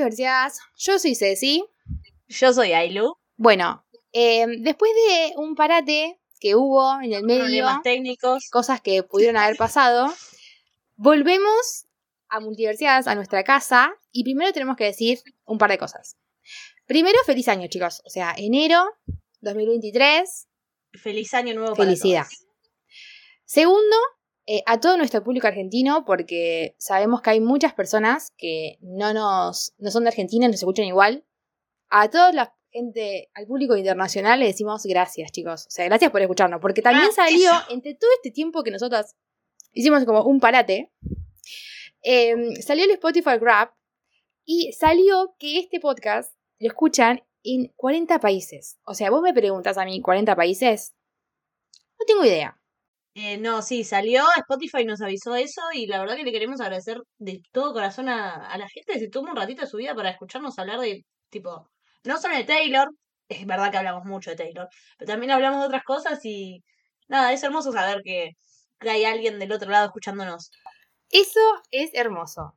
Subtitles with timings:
[0.00, 0.58] Multiversiadas.
[0.78, 1.62] Yo soy Ceci.
[2.28, 3.16] Yo soy Ailu.
[3.36, 8.48] Bueno, eh, después de un parate que hubo en el medio, Problemas técnicos.
[8.50, 10.10] cosas que pudieron haber pasado,
[10.96, 11.86] volvemos
[12.28, 16.16] a Multiversiadas, a nuestra casa, y primero tenemos que decir un par de cosas.
[16.86, 18.00] Primero, feliz año, chicos.
[18.06, 18.82] O sea, enero
[19.40, 20.46] 2023,
[20.94, 22.24] Feliz año nuevo para felicidad.
[22.24, 22.46] todos.
[23.44, 23.96] Segundo,
[24.46, 29.74] eh, a todo nuestro público argentino, porque sabemos que hay muchas personas que no nos
[29.78, 31.24] no son de Argentina, nos escuchan igual.
[31.88, 35.66] A toda la gente, al público internacional le decimos gracias, chicos.
[35.66, 39.14] O sea, gracias por escucharnos, porque también salió, entre todo este tiempo que nosotros
[39.72, 40.90] hicimos como un parate,
[42.02, 43.74] eh, salió el Spotify Rap
[44.44, 48.78] y salió que este podcast lo escuchan en 40 países.
[48.84, 50.94] O sea, vos me preguntas a mí, ¿40 países?
[51.98, 52.59] No tengo idea.
[53.14, 56.98] Eh, no, sí, salió, Spotify nos avisó eso y la verdad que le queremos agradecer
[57.18, 59.94] de todo corazón a, a la gente que se toma un ratito de su vida
[59.96, 61.68] para escucharnos hablar de, tipo,
[62.04, 62.88] no solo de Taylor,
[63.28, 66.62] es verdad que hablamos mucho de Taylor, pero también hablamos de otras cosas y
[67.08, 68.30] nada, es hermoso saber que,
[68.78, 70.50] que hay alguien del otro lado escuchándonos.
[71.10, 71.40] Eso
[71.70, 72.54] es hermoso.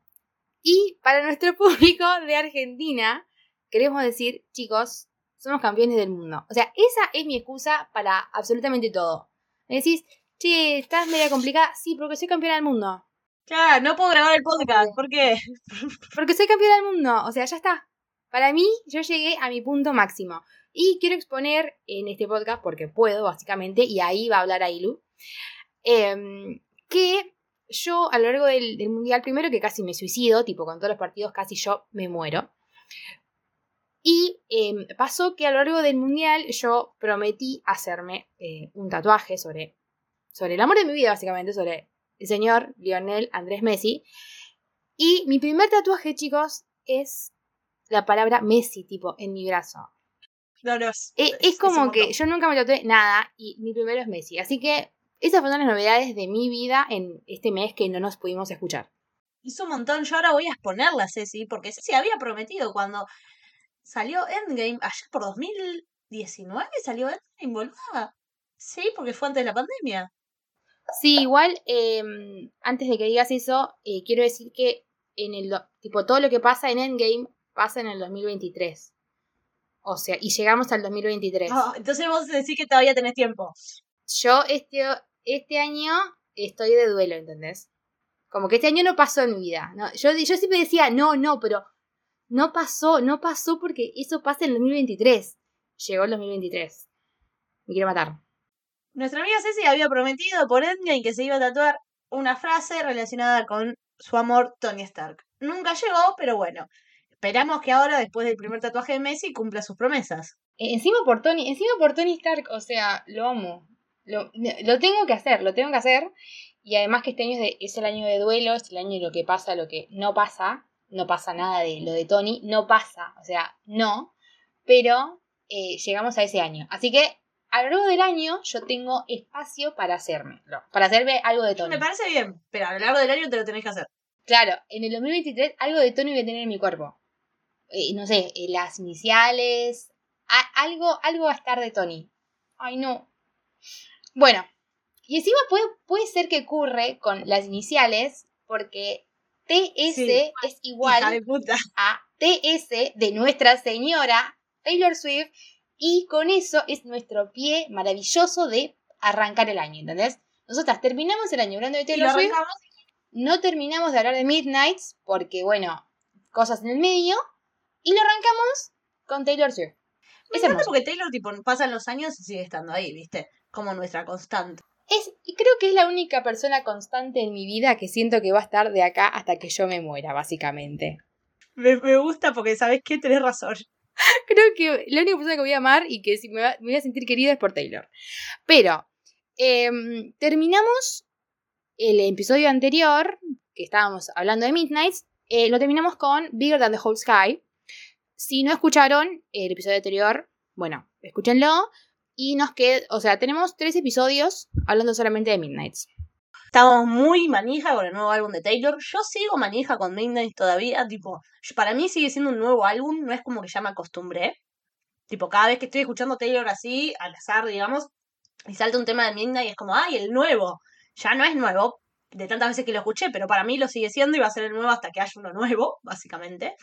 [0.64, 3.28] Y para nuestro público de Argentina,
[3.70, 5.08] queremos decir, chicos,
[5.38, 6.46] somos campeones del mundo.
[6.50, 9.30] O sea, esa es mi excusa para absolutamente todo.
[9.68, 10.06] Me decís,
[10.44, 11.72] che, estás media complicada.
[11.76, 13.06] Sí, porque soy campeona del mundo.
[13.46, 15.38] Claro, no puedo grabar el podcast, ¿por qué?
[16.16, 17.24] Porque soy campeona del mundo.
[17.26, 17.88] O sea, ya está.
[18.30, 20.42] Para mí, yo llegué a mi punto máximo.
[20.74, 25.02] Y quiero exponer en este podcast, porque puedo, básicamente, y ahí va a hablar Ailu,
[25.84, 27.36] em, que
[27.70, 30.90] yo a lo largo del, del mundial, primero que casi me suicido, tipo con todos
[30.90, 32.50] los partidos casi yo me muero.
[34.04, 39.38] Y em, pasó que a lo largo del mundial yo prometí hacerme eh, un tatuaje
[39.38, 39.78] sobre,
[40.34, 41.90] sobre el amor de mi vida, básicamente, sobre
[42.20, 44.04] el señor Lionel Andrés Messi.
[44.98, 47.34] Y mi primer tatuaje, chicos, es
[47.90, 49.80] la palabra Messi, tipo, en mi brazo.
[50.64, 54.02] No, no, es, Eh, Es, como que yo nunca me tatué nada y mi primero
[54.02, 54.40] es Messi.
[54.40, 58.18] Así que esas fueron las novedades de mi vida en este mes que no nos
[58.18, 58.92] pudimos escuchar.
[59.42, 63.06] Hizo un montón, yo ahora voy a exponerla, Ceci, porque Ceci había prometido cuando
[63.82, 68.16] salió Endgame, allá por 2019 salió Endgame, boluda.
[68.56, 70.14] Sí, porque fue antes de la pandemia.
[71.02, 72.04] Sí, igual, eh,
[72.62, 74.86] antes de que digas eso, eh, quiero decir que
[75.16, 78.94] en el tipo todo lo que pasa en Endgame pasa en el 2023.
[79.82, 81.52] O sea, y llegamos al 2023.
[81.54, 83.54] Ah, entonces vos decís que todavía tenés tiempo.
[84.08, 84.86] Yo este,
[85.26, 85.94] este año
[86.36, 87.70] estoy de duelo, ¿entendés?
[88.30, 89.74] Como que este año no pasó en mi vida.
[89.76, 89.92] ¿no?
[89.94, 91.64] Yo, yo siempre decía, no, no, pero
[92.30, 95.38] no pasó, no pasó porque eso pasa en el 2023.
[95.88, 96.90] Llegó el 2023.
[97.66, 98.23] Me quiero matar.
[98.94, 101.78] Nuestra amiga Ceci había prometido por Endgame que se iba a tatuar
[102.10, 105.18] una frase relacionada con su amor Tony Stark.
[105.40, 106.68] Nunca llegó, pero bueno.
[107.10, 110.38] Esperamos que ahora, después del primer tatuaje de Messi, cumpla sus promesas.
[110.58, 113.68] Eh, encima por Tony, encima por Tony Stark, o sea, lo amo.
[114.04, 116.12] Lo, lo tengo que hacer, lo tengo que hacer.
[116.62, 119.12] Y además que este año es el año de duelo, es el año de lo
[119.12, 120.68] que pasa, lo que no pasa.
[120.90, 124.14] No pasa nada de lo de Tony, no pasa, o sea, no.
[124.64, 126.68] Pero eh, llegamos a ese año.
[126.70, 127.18] Así que
[127.54, 130.42] a lo largo del año yo tengo espacio para hacerme,
[130.72, 131.70] para hacerme algo de Tony.
[131.70, 133.86] Me parece bien, pero a lo largo del año te lo tenés que hacer.
[134.26, 137.00] Claro, en el 2023 algo de Tony voy a tener en mi cuerpo.
[137.68, 139.92] Eh, no sé, eh, las iniciales,
[140.28, 142.10] a- algo, algo va a estar de Tony.
[142.58, 143.12] Ay, no.
[144.16, 144.46] Bueno,
[145.06, 149.06] y encima puede, puede ser que ocurre con las iniciales, porque
[149.46, 150.32] TS Sí.
[150.44, 151.56] es igual de puta.
[151.76, 155.30] a TS de Nuestra Señora Taylor Swift,
[155.78, 160.20] y con eso es nuestro pie maravilloso de arrancar el año, ¿entendés?
[160.48, 162.34] Nosotras terminamos el año hablando de Taylor lo Swift,
[163.12, 165.86] no terminamos de hablar de Midnights, porque bueno,
[166.32, 167.16] cosas en el medio,
[167.82, 168.72] y lo arrancamos
[169.06, 169.76] con Taylor Swift.
[170.32, 173.30] Me Es encanta porque Taylor, tipo, pasan los años y sigue estando ahí, ¿viste?
[173.52, 174.64] Como nuestra constante.
[174.90, 178.40] Es, creo que es la única persona constante en mi vida que siento que va
[178.40, 180.98] a estar de acá hasta que yo me muera, básicamente.
[181.56, 182.98] Me, me gusta porque, ¿sabes qué?
[182.98, 183.56] Tenés razón.
[184.28, 186.82] Creo que la única persona que voy a amar y que si me, voy a
[186.82, 187.90] sentir querida es por Taylor.
[188.46, 188.88] Pero
[189.38, 191.06] em, terminamos
[191.78, 193.20] el episodio anterior,
[193.54, 197.42] que estábamos hablando de Midnights, eh, lo terminamos con Bigger Than the Whole Sky.
[198.16, 201.70] Si no escucharon el episodio anterior, bueno, escúchenlo.
[202.16, 205.88] Y nos queda, o sea, tenemos tres episodios hablando solamente de Midnights.
[206.54, 208.78] Estamos muy manija con el nuevo álbum de Taylor.
[208.80, 210.88] Yo sigo manija con Midnight todavía.
[210.88, 211.20] Tipo,
[211.56, 213.00] para mí sigue siendo un nuevo álbum.
[213.04, 214.36] No es como que ya me acostumbré.
[215.08, 217.88] Tipo, cada vez que estoy escuchando Taylor así, al azar, digamos,
[218.46, 220.60] y salta un tema de Midnight, es como, ¡ay, el nuevo!
[220.94, 221.80] Ya no es nuevo,
[222.12, 224.30] de tantas veces que lo escuché, pero para mí lo sigue siendo y va a
[224.30, 226.56] ser el nuevo hasta que haya uno nuevo, básicamente.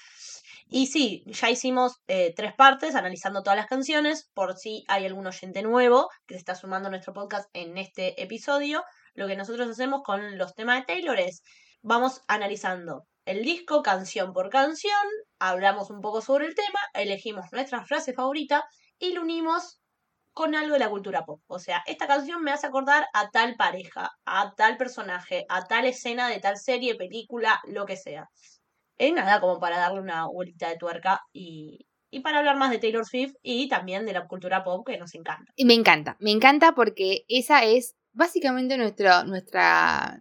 [0.68, 5.26] Y sí, ya hicimos eh, tres partes analizando todas las canciones, por si hay algún
[5.26, 8.84] oyente nuevo que se está sumando a nuestro podcast en este episodio.
[9.14, 11.42] Lo que nosotros hacemos con los temas de Taylor es,
[11.82, 15.06] vamos analizando el disco canción por canción,
[15.38, 18.64] hablamos un poco sobre el tema, elegimos nuestra frase favorita
[18.98, 19.80] y lo unimos
[20.32, 21.40] con algo de la cultura pop.
[21.46, 25.86] O sea, esta canción me hace acordar a tal pareja, a tal personaje, a tal
[25.86, 28.28] escena de tal serie, película, lo que sea.
[28.96, 32.78] Es nada como para darle una vuelta de tuerca y, y para hablar más de
[32.78, 35.52] Taylor Swift y también de la cultura pop que nos encanta.
[35.56, 40.20] Y me encanta, me encanta porque esa es básicamente nuestro, nuestra,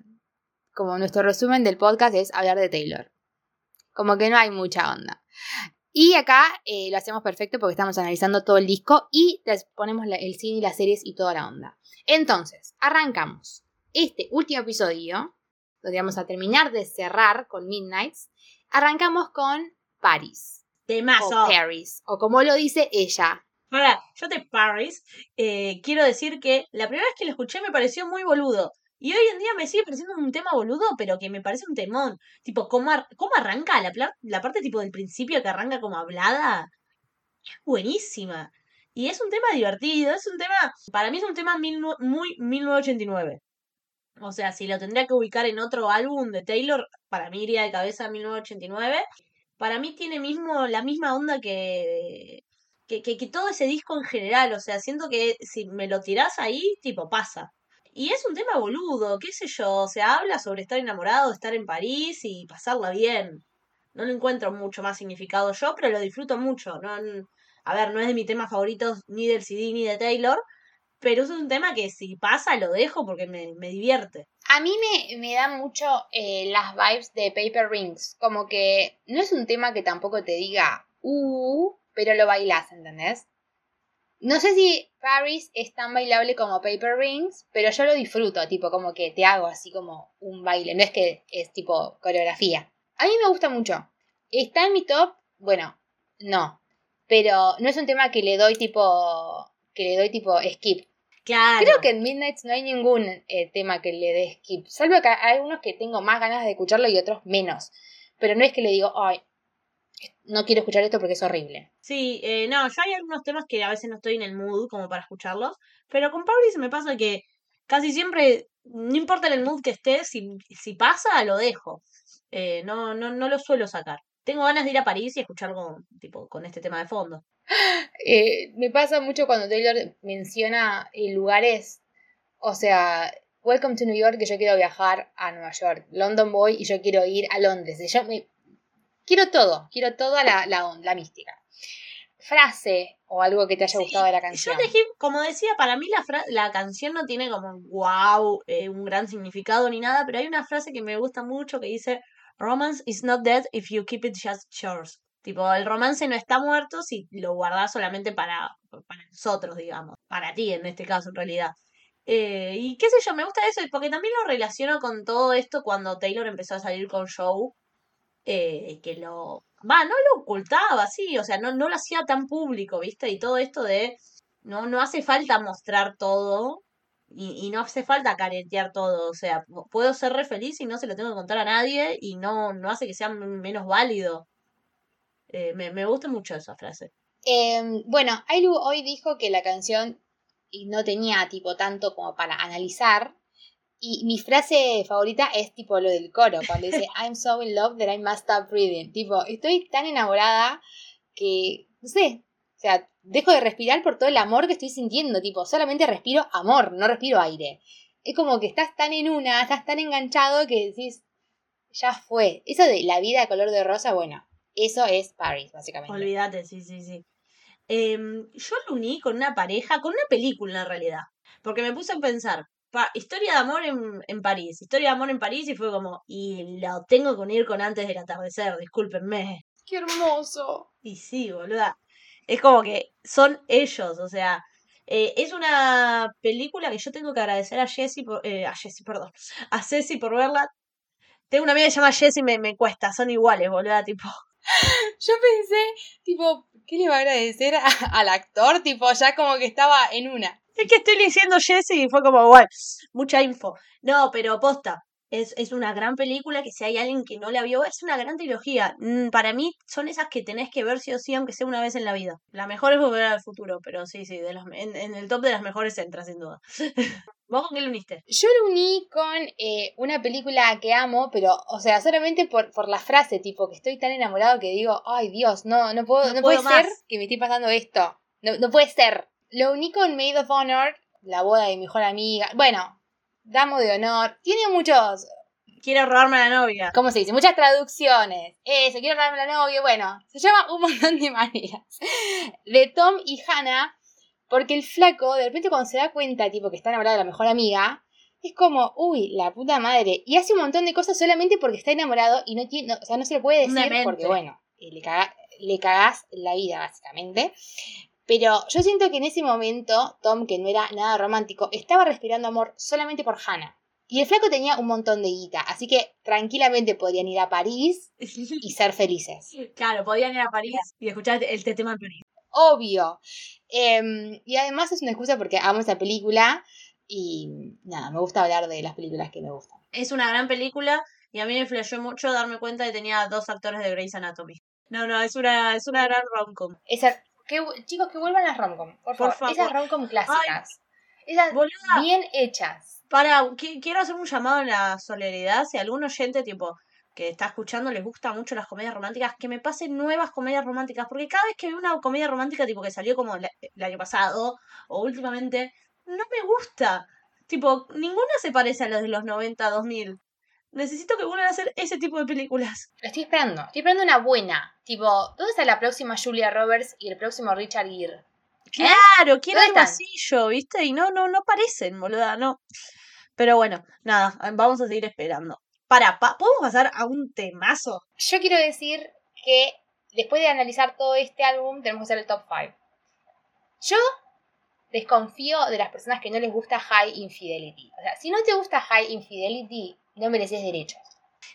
[0.73, 3.11] como nuestro resumen del podcast es hablar de Taylor.
[3.93, 5.23] Como que no hay mucha onda.
[5.91, 10.05] Y acá eh, lo hacemos perfecto porque estamos analizando todo el disco y les ponemos
[10.05, 11.77] la- el cine y las series y toda la onda.
[12.05, 13.63] Entonces, arrancamos
[13.93, 15.35] este último episodio,
[15.81, 18.29] donde vamos a terminar de cerrar con Midnights.
[18.69, 21.45] Arrancamos con Paris, Temazo.
[21.45, 23.45] o Paris, o como lo dice ella.
[23.71, 25.03] Ahora, yo de Paris,
[25.37, 28.71] eh, quiero decir que la primera vez que lo escuché me pareció muy boludo.
[28.99, 31.75] Y hoy en día me sigue pareciendo un tema boludo, pero que me parece un
[31.75, 32.17] temón.
[32.43, 36.67] Tipo, ¿cómo, cómo arranca la, la parte tipo del principio que arranca como hablada?
[37.43, 38.51] Es buenísima.
[38.93, 42.35] Y es un tema divertido, es un tema, para mí es un tema mil muy
[42.39, 43.41] 1989.
[44.21, 47.63] O sea, si lo tendría que ubicar en otro álbum de Taylor, para mí iría
[47.63, 48.97] de cabeza a 1989.
[49.57, 52.43] Para mí tiene mismo la misma onda que,
[52.89, 54.53] que, que, todo ese disco en general.
[54.53, 57.51] O sea, siento que si me lo tirás ahí, tipo, pasa.
[57.93, 59.85] Y es un tema boludo, qué sé yo.
[59.85, 63.45] O habla sobre estar enamorado, estar en París y pasarla bien.
[63.93, 66.79] No lo encuentro mucho más significado yo, pero lo disfruto mucho.
[66.81, 66.89] No,
[67.65, 70.41] a ver, no es de mis temas favoritos ni del CD ni de Taylor,
[70.99, 74.27] pero es un tema que si pasa lo dejo porque me, me divierte.
[74.47, 78.15] A mí me, me da mucho eh, las vibes de Paper Rings.
[78.19, 83.27] Como que no es un tema que tampoco te diga, uh, pero lo bailás, ¿entendés?
[84.21, 88.71] No sé si Paris es tan bailable como Paper Rings, pero yo lo disfruto, tipo,
[88.71, 90.75] como que te hago así como un baile.
[90.75, 92.71] No es que es tipo coreografía.
[92.95, 93.85] A mí me gusta mucho.
[94.31, 95.13] ¿Está en mi top?
[95.39, 95.77] Bueno,
[96.19, 96.61] no.
[97.05, 99.45] Pero no es un tema que le doy tipo.
[99.73, 100.87] que le doy tipo skip.
[101.25, 101.65] Claro.
[101.65, 104.67] Creo que en Midnight no hay ningún eh, tema que le dé skip.
[104.67, 107.73] Salvo que hay algunos que tengo más ganas de escucharlo y otros menos.
[108.19, 109.21] Pero no es que le digo, ay,
[110.23, 111.71] no quiero escuchar esto porque es horrible.
[111.79, 114.67] Sí, eh, no, yo hay algunos temas que a veces no estoy en el mood
[114.69, 115.55] como para escucharlos,
[115.89, 117.23] pero con Paris me pasa que
[117.65, 121.81] casi siempre, no importa en el mood que esté, si, si pasa, lo dejo.
[122.31, 123.99] Eh, no, no, no lo suelo sacar.
[124.23, 127.23] Tengo ganas de ir a París y escucharlo tipo con este tema de fondo.
[128.05, 131.81] Eh, me pasa mucho cuando Taylor menciona eh, lugares,
[132.37, 135.85] o sea, Welcome to New York, que yo quiero viajar a Nueva York.
[135.91, 137.79] London Boy y yo quiero ir a Londres.
[137.79, 138.27] Y yo me...
[139.09, 141.33] Quiero todo, quiero toda la, la, la mística.
[142.19, 144.59] Frase o algo que te haya gustado de la Yo canción.
[144.59, 148.69] elegí, como decía, para mí la, fra- la canción no tiene como un wow, eh,
[148.69, 152.01] un gran significado ni nada, pero hay una frase que me gusta mucho que dice,
[152.37, 154.99] Romance is not dead if you keep it just yours.
[155.23, 158.51] Tipo, el romance no está muerto si lo guardás solamente para,
[158.85, 159.95] para nosotros, digamos.
[160.07, 161.51] Para ti, en este caso, en realidad.
[162.05, 165.61] Eh, y qué sé yo, me gusta eso, porque también lo relaciono con todo esto
[165.63, 167.55] cuando Taylor empezó a salir con Show,
[168.25, 169.45] eh, que lo...
[169.69, 173.09] Va, no lo ocultaba, sí, o sea, no, no lo hacía tan público, ¿viste?
[173.09, 173.97] Y todo esto de...
[174.41, 176.61] No, no hace falta mostrar todo
[177.09, 180.65] y, y no hace falta caretear todo, o sea, pu- puedo ser re feliz y
[180.65, 183.65] no se lo tengo que contar a nadie y no, no hace que sea menos
[183.67, 184.27] válido.
[185.29, 186.91] Eh, me, me gusta mucho esa frase.
[187.25, 190.01] Eh, bueno, Ailu hoy dijo que la canción
[190.67, 193.15] no tenía tipo tanto como para analizar.
[193.79, 197.77] Y mi frase favorita es tipo lo del coro, cuando dice I'm so in love
[197.77, 198.91] that I must stop breathing.
[198.91, 200.61] Tipo, estoy tan enamorada
[201.15, 202.23] que, no sé,
[202.55, 205.21] o sea, dejo de respirar por todo el amor que estoy sintiendo.
[205.21, 207.61] Tipo, solamente respiro amor, no respiro aire.
[208.03, 211.03] Es como que estás tan en una, estás tan enganchado que decís,
[211.71, 212.43] ya fue.
[212.45, 215.95] Eso de la vida de color de rosa, bueno, eso es Paris, básicamente.
[215.95, 217.05] Olvídate, sí, sí, sí.
[217.67, 221.03] Em, yo lo uní con una pareja, con una película en realidad.
[221.41, 225.09] Porque me puse a pensar, pa- historia de amor en, en París, historia de amor
[225.09, 229.45] en París y fue como, y lo tengo que unir con antes del atardecer, discúlpenme.
[229.65, 230.71] ¡Qué hermoso!
[230.81, 231.77] Y sí, boluda.
[232.27, 234.43] Es como que son ellos, o sea,
[234.87, 238.83] eh, es una película que yo tengo que agradecer a Jessie, por, eh, a Jessie,
[238.85, 239.11] perdón,
[239.51, 240.47] a Ceci por verla.
[241.29, 244.03] Tengo una amiga que se llama Jessie y me, me cuesta, son iguales, boluda, tipo.
[244.99, 245.63] Yo pensé,
[246.03, 247.61] tipo, ¿qué le va a agradecer a-
[247.93, 248.61] al actor?
[248.63, 250.38] Tipo, ya como que estaba en una.
[250.55, 252.47] Es que estoy diciendo Jessie y fue como, igual,
[252.93, 253.55] mucha info.
[253.81, 254.83] No, pero posta.
[255.11, 257.97] Es, es una gran película que si hay alguien que no la vio, es una
[257.97, 258.75] gran trilogía.
[258.77, 261.61] Mm, Para mí son esas que tenés que ver sí o sí, aunque sea una
[261.61, 262.17] vez en la vida.
[262.31, 265.21] La mejor es Volver al Futuro, pero sí, sí, de las, en, en el top
[265.21, 266.39] de las mejores entra, sin duda.
[267.27, 268.03] ¿Vos con qué lo uniste?
[268.07, 272.67] Yo lo uní con eh, una película que amo, pero, o sea, solamente por, por
[272.67, 276.13] la frase, tipo, que estoy tan enamorado que digo, ay Dios, no, no puedo, No
[276.15, 277.97] no, puedo puede ser que me esté pasando esto.
[278.21, 279.07] No, no puede ser.
[279.31, 282.29] Lo uní con Maid of Honor, la boda de mi mejor amiga.
[282.35, 282.81] Bueno,
[283.23, 284.17] Damo de Honor.
[284.23, 285.05] Tiene muchos,
[285.61, 286.71] Quiero robarme a la novia.
[286.73, 287.11] ¿cómo se dice?
[287.13, 288.37] Muchas traducciones.
[288.45, 289.61] Eso, quiero darme la novia.
[289.61, 291.61] Bueno, se llama un montón de maneras.
[292.45, 293.75] De Tom y Hannah,
[294.29, 297.09] porque el flaco, de repente cuando se da cuenta, tipo, que está enamorado de la
[297.11, 297.83] mejor amiga,
[298.21, 300.01] es como, uy, la puta madre.
[300.05, 302.85] Y hace un montón de cosas solamente porque está enamorado y no tiene, no- o
[302.85, 306.59] sea, no se le puede decir porque, bueno, eh, le, caga- le cagás la vida,
[306.59, 307.33] básicamente.
[308.09, 312.27] Pero yo siento que en ese momento, Tom, que no era nada romántico, estaba respirando
[312.27, 313.55] amor solamente por Hannah.
[313.87, 317.93] Y el flaco tenía un montón de guita, así que tranquilamente podrían ir a París
[317.99, 319.29] y ser felices.
[319.55, 322.01] claro, podían ir a París y escuchar este tema en París.
[322.31, 322.99] Obvio.
[323.47, 326.43] Em, y además es una excusa porque amo esa película
[326.87, 327.29] y
[327.63, 329.59] nada, me gusta hablar de las películas que me gustan.
[329.71, 333.29] Es una gran película y a mí me flasheó mucho darme cuenta que tenía dos
[333.29, 334.41] actores de Grey's Anatomy.
[334.69, 336.55] No, no, es una, es una gran rom-com.
[336.65, 339.13] Esa, que, chicos, que vuelvan las romcom, por Por favor.
[339.13, 339.33] favor.
[339.33, 340.59] Esas romcom clásicas.
[341.05, 342.83] Esas Boluda, bien hechas.
[342.89, 345.45] Para, qui- quiero hacer un llamado a la solidaridad.
[345.45, 346.57] Si algún oyente, tipo,
[346.95, 350.87] que está escuchando, les gustan mucho las comedias románticas, que me pasen nuevas comedias románticas.
[350.89, 353.77] Porque cada vez que veo una comedia romántica, tipo, que salió como la- el año
[353.77, 355.53] pasado o últimamente,
[355.85, 356.87] no me gusta.
[357.27, 359.99] Tipo, ninguna se parece a las de los 90, 2000.
[360.51, 362.71] Necesito que vuelvan a hacer ese tipo de películas.
[362.81, 363.41] Lo estoy esperando.
[363.43, 364.55] Estoy esperando una buena.
[364.63, 364.85] Tipo,
[365.17, 368.03] ¿dónde está la próxima Julia Roberts y el próximo Richard Gere?
[368.51, 370.63] Claro, quiero ¿Dónde algo así yo, ¿viste?
[370.63, 372.41] Y no, no, no parecen, boluda, no.
[373.15, 375.39] Pero bueno, nada, vamos a seguir esperando.
[375.67, 377.83] Para, pa- ¿podemos pasar a un temazo?
[377.97, 378.89] Yo quiero decir
[379.23, 379.53] que
[379.93, 382.55] después de analizar todo este álbum, tenemos que hacer el top 5.
[383.61, 383.77] Yo
[384.71, 387.71] desconfío de las personas que no les gusta High Infidelity.
[387.77, 390.79] O sea, si no te gusta High Infidelity, no mereces derechos.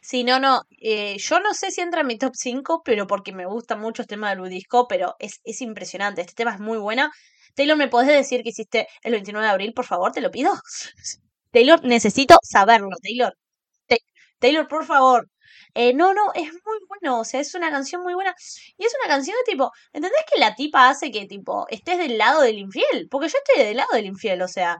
[0.02, 3.32] Sí, no, no, eh, yo no sé si entra en mi top 5, pero porque
[3.32, 6.78] me gusta mucho el tema del budisco, pero es, es impresionante, este tema es muy
[6.78, 7.10] bueno.
[7.54, 10.12] Taylor, ¿me podés decir que hiciste el 29 de abril, por favor?
[10.12, 10.52] Te lo pido.
[11.52, 13.34] Taylor, necesito saberlo, Taylor.
[13.86, 13.96] Ta-
[14.40, 15.28] Taylor, por favor.
[15.74, 18.34] Eh, no, no, es muy bueno, o sea, es una canción muy buena.
[18.76, 22.18] Y es una canción de tipo, ¿entendés que la tipa hace que, tipo, estés del
[22.18, 23.08] lado del infiel?
[23.10, 24.78] Porque yo estoy del lado del infiel, o sea,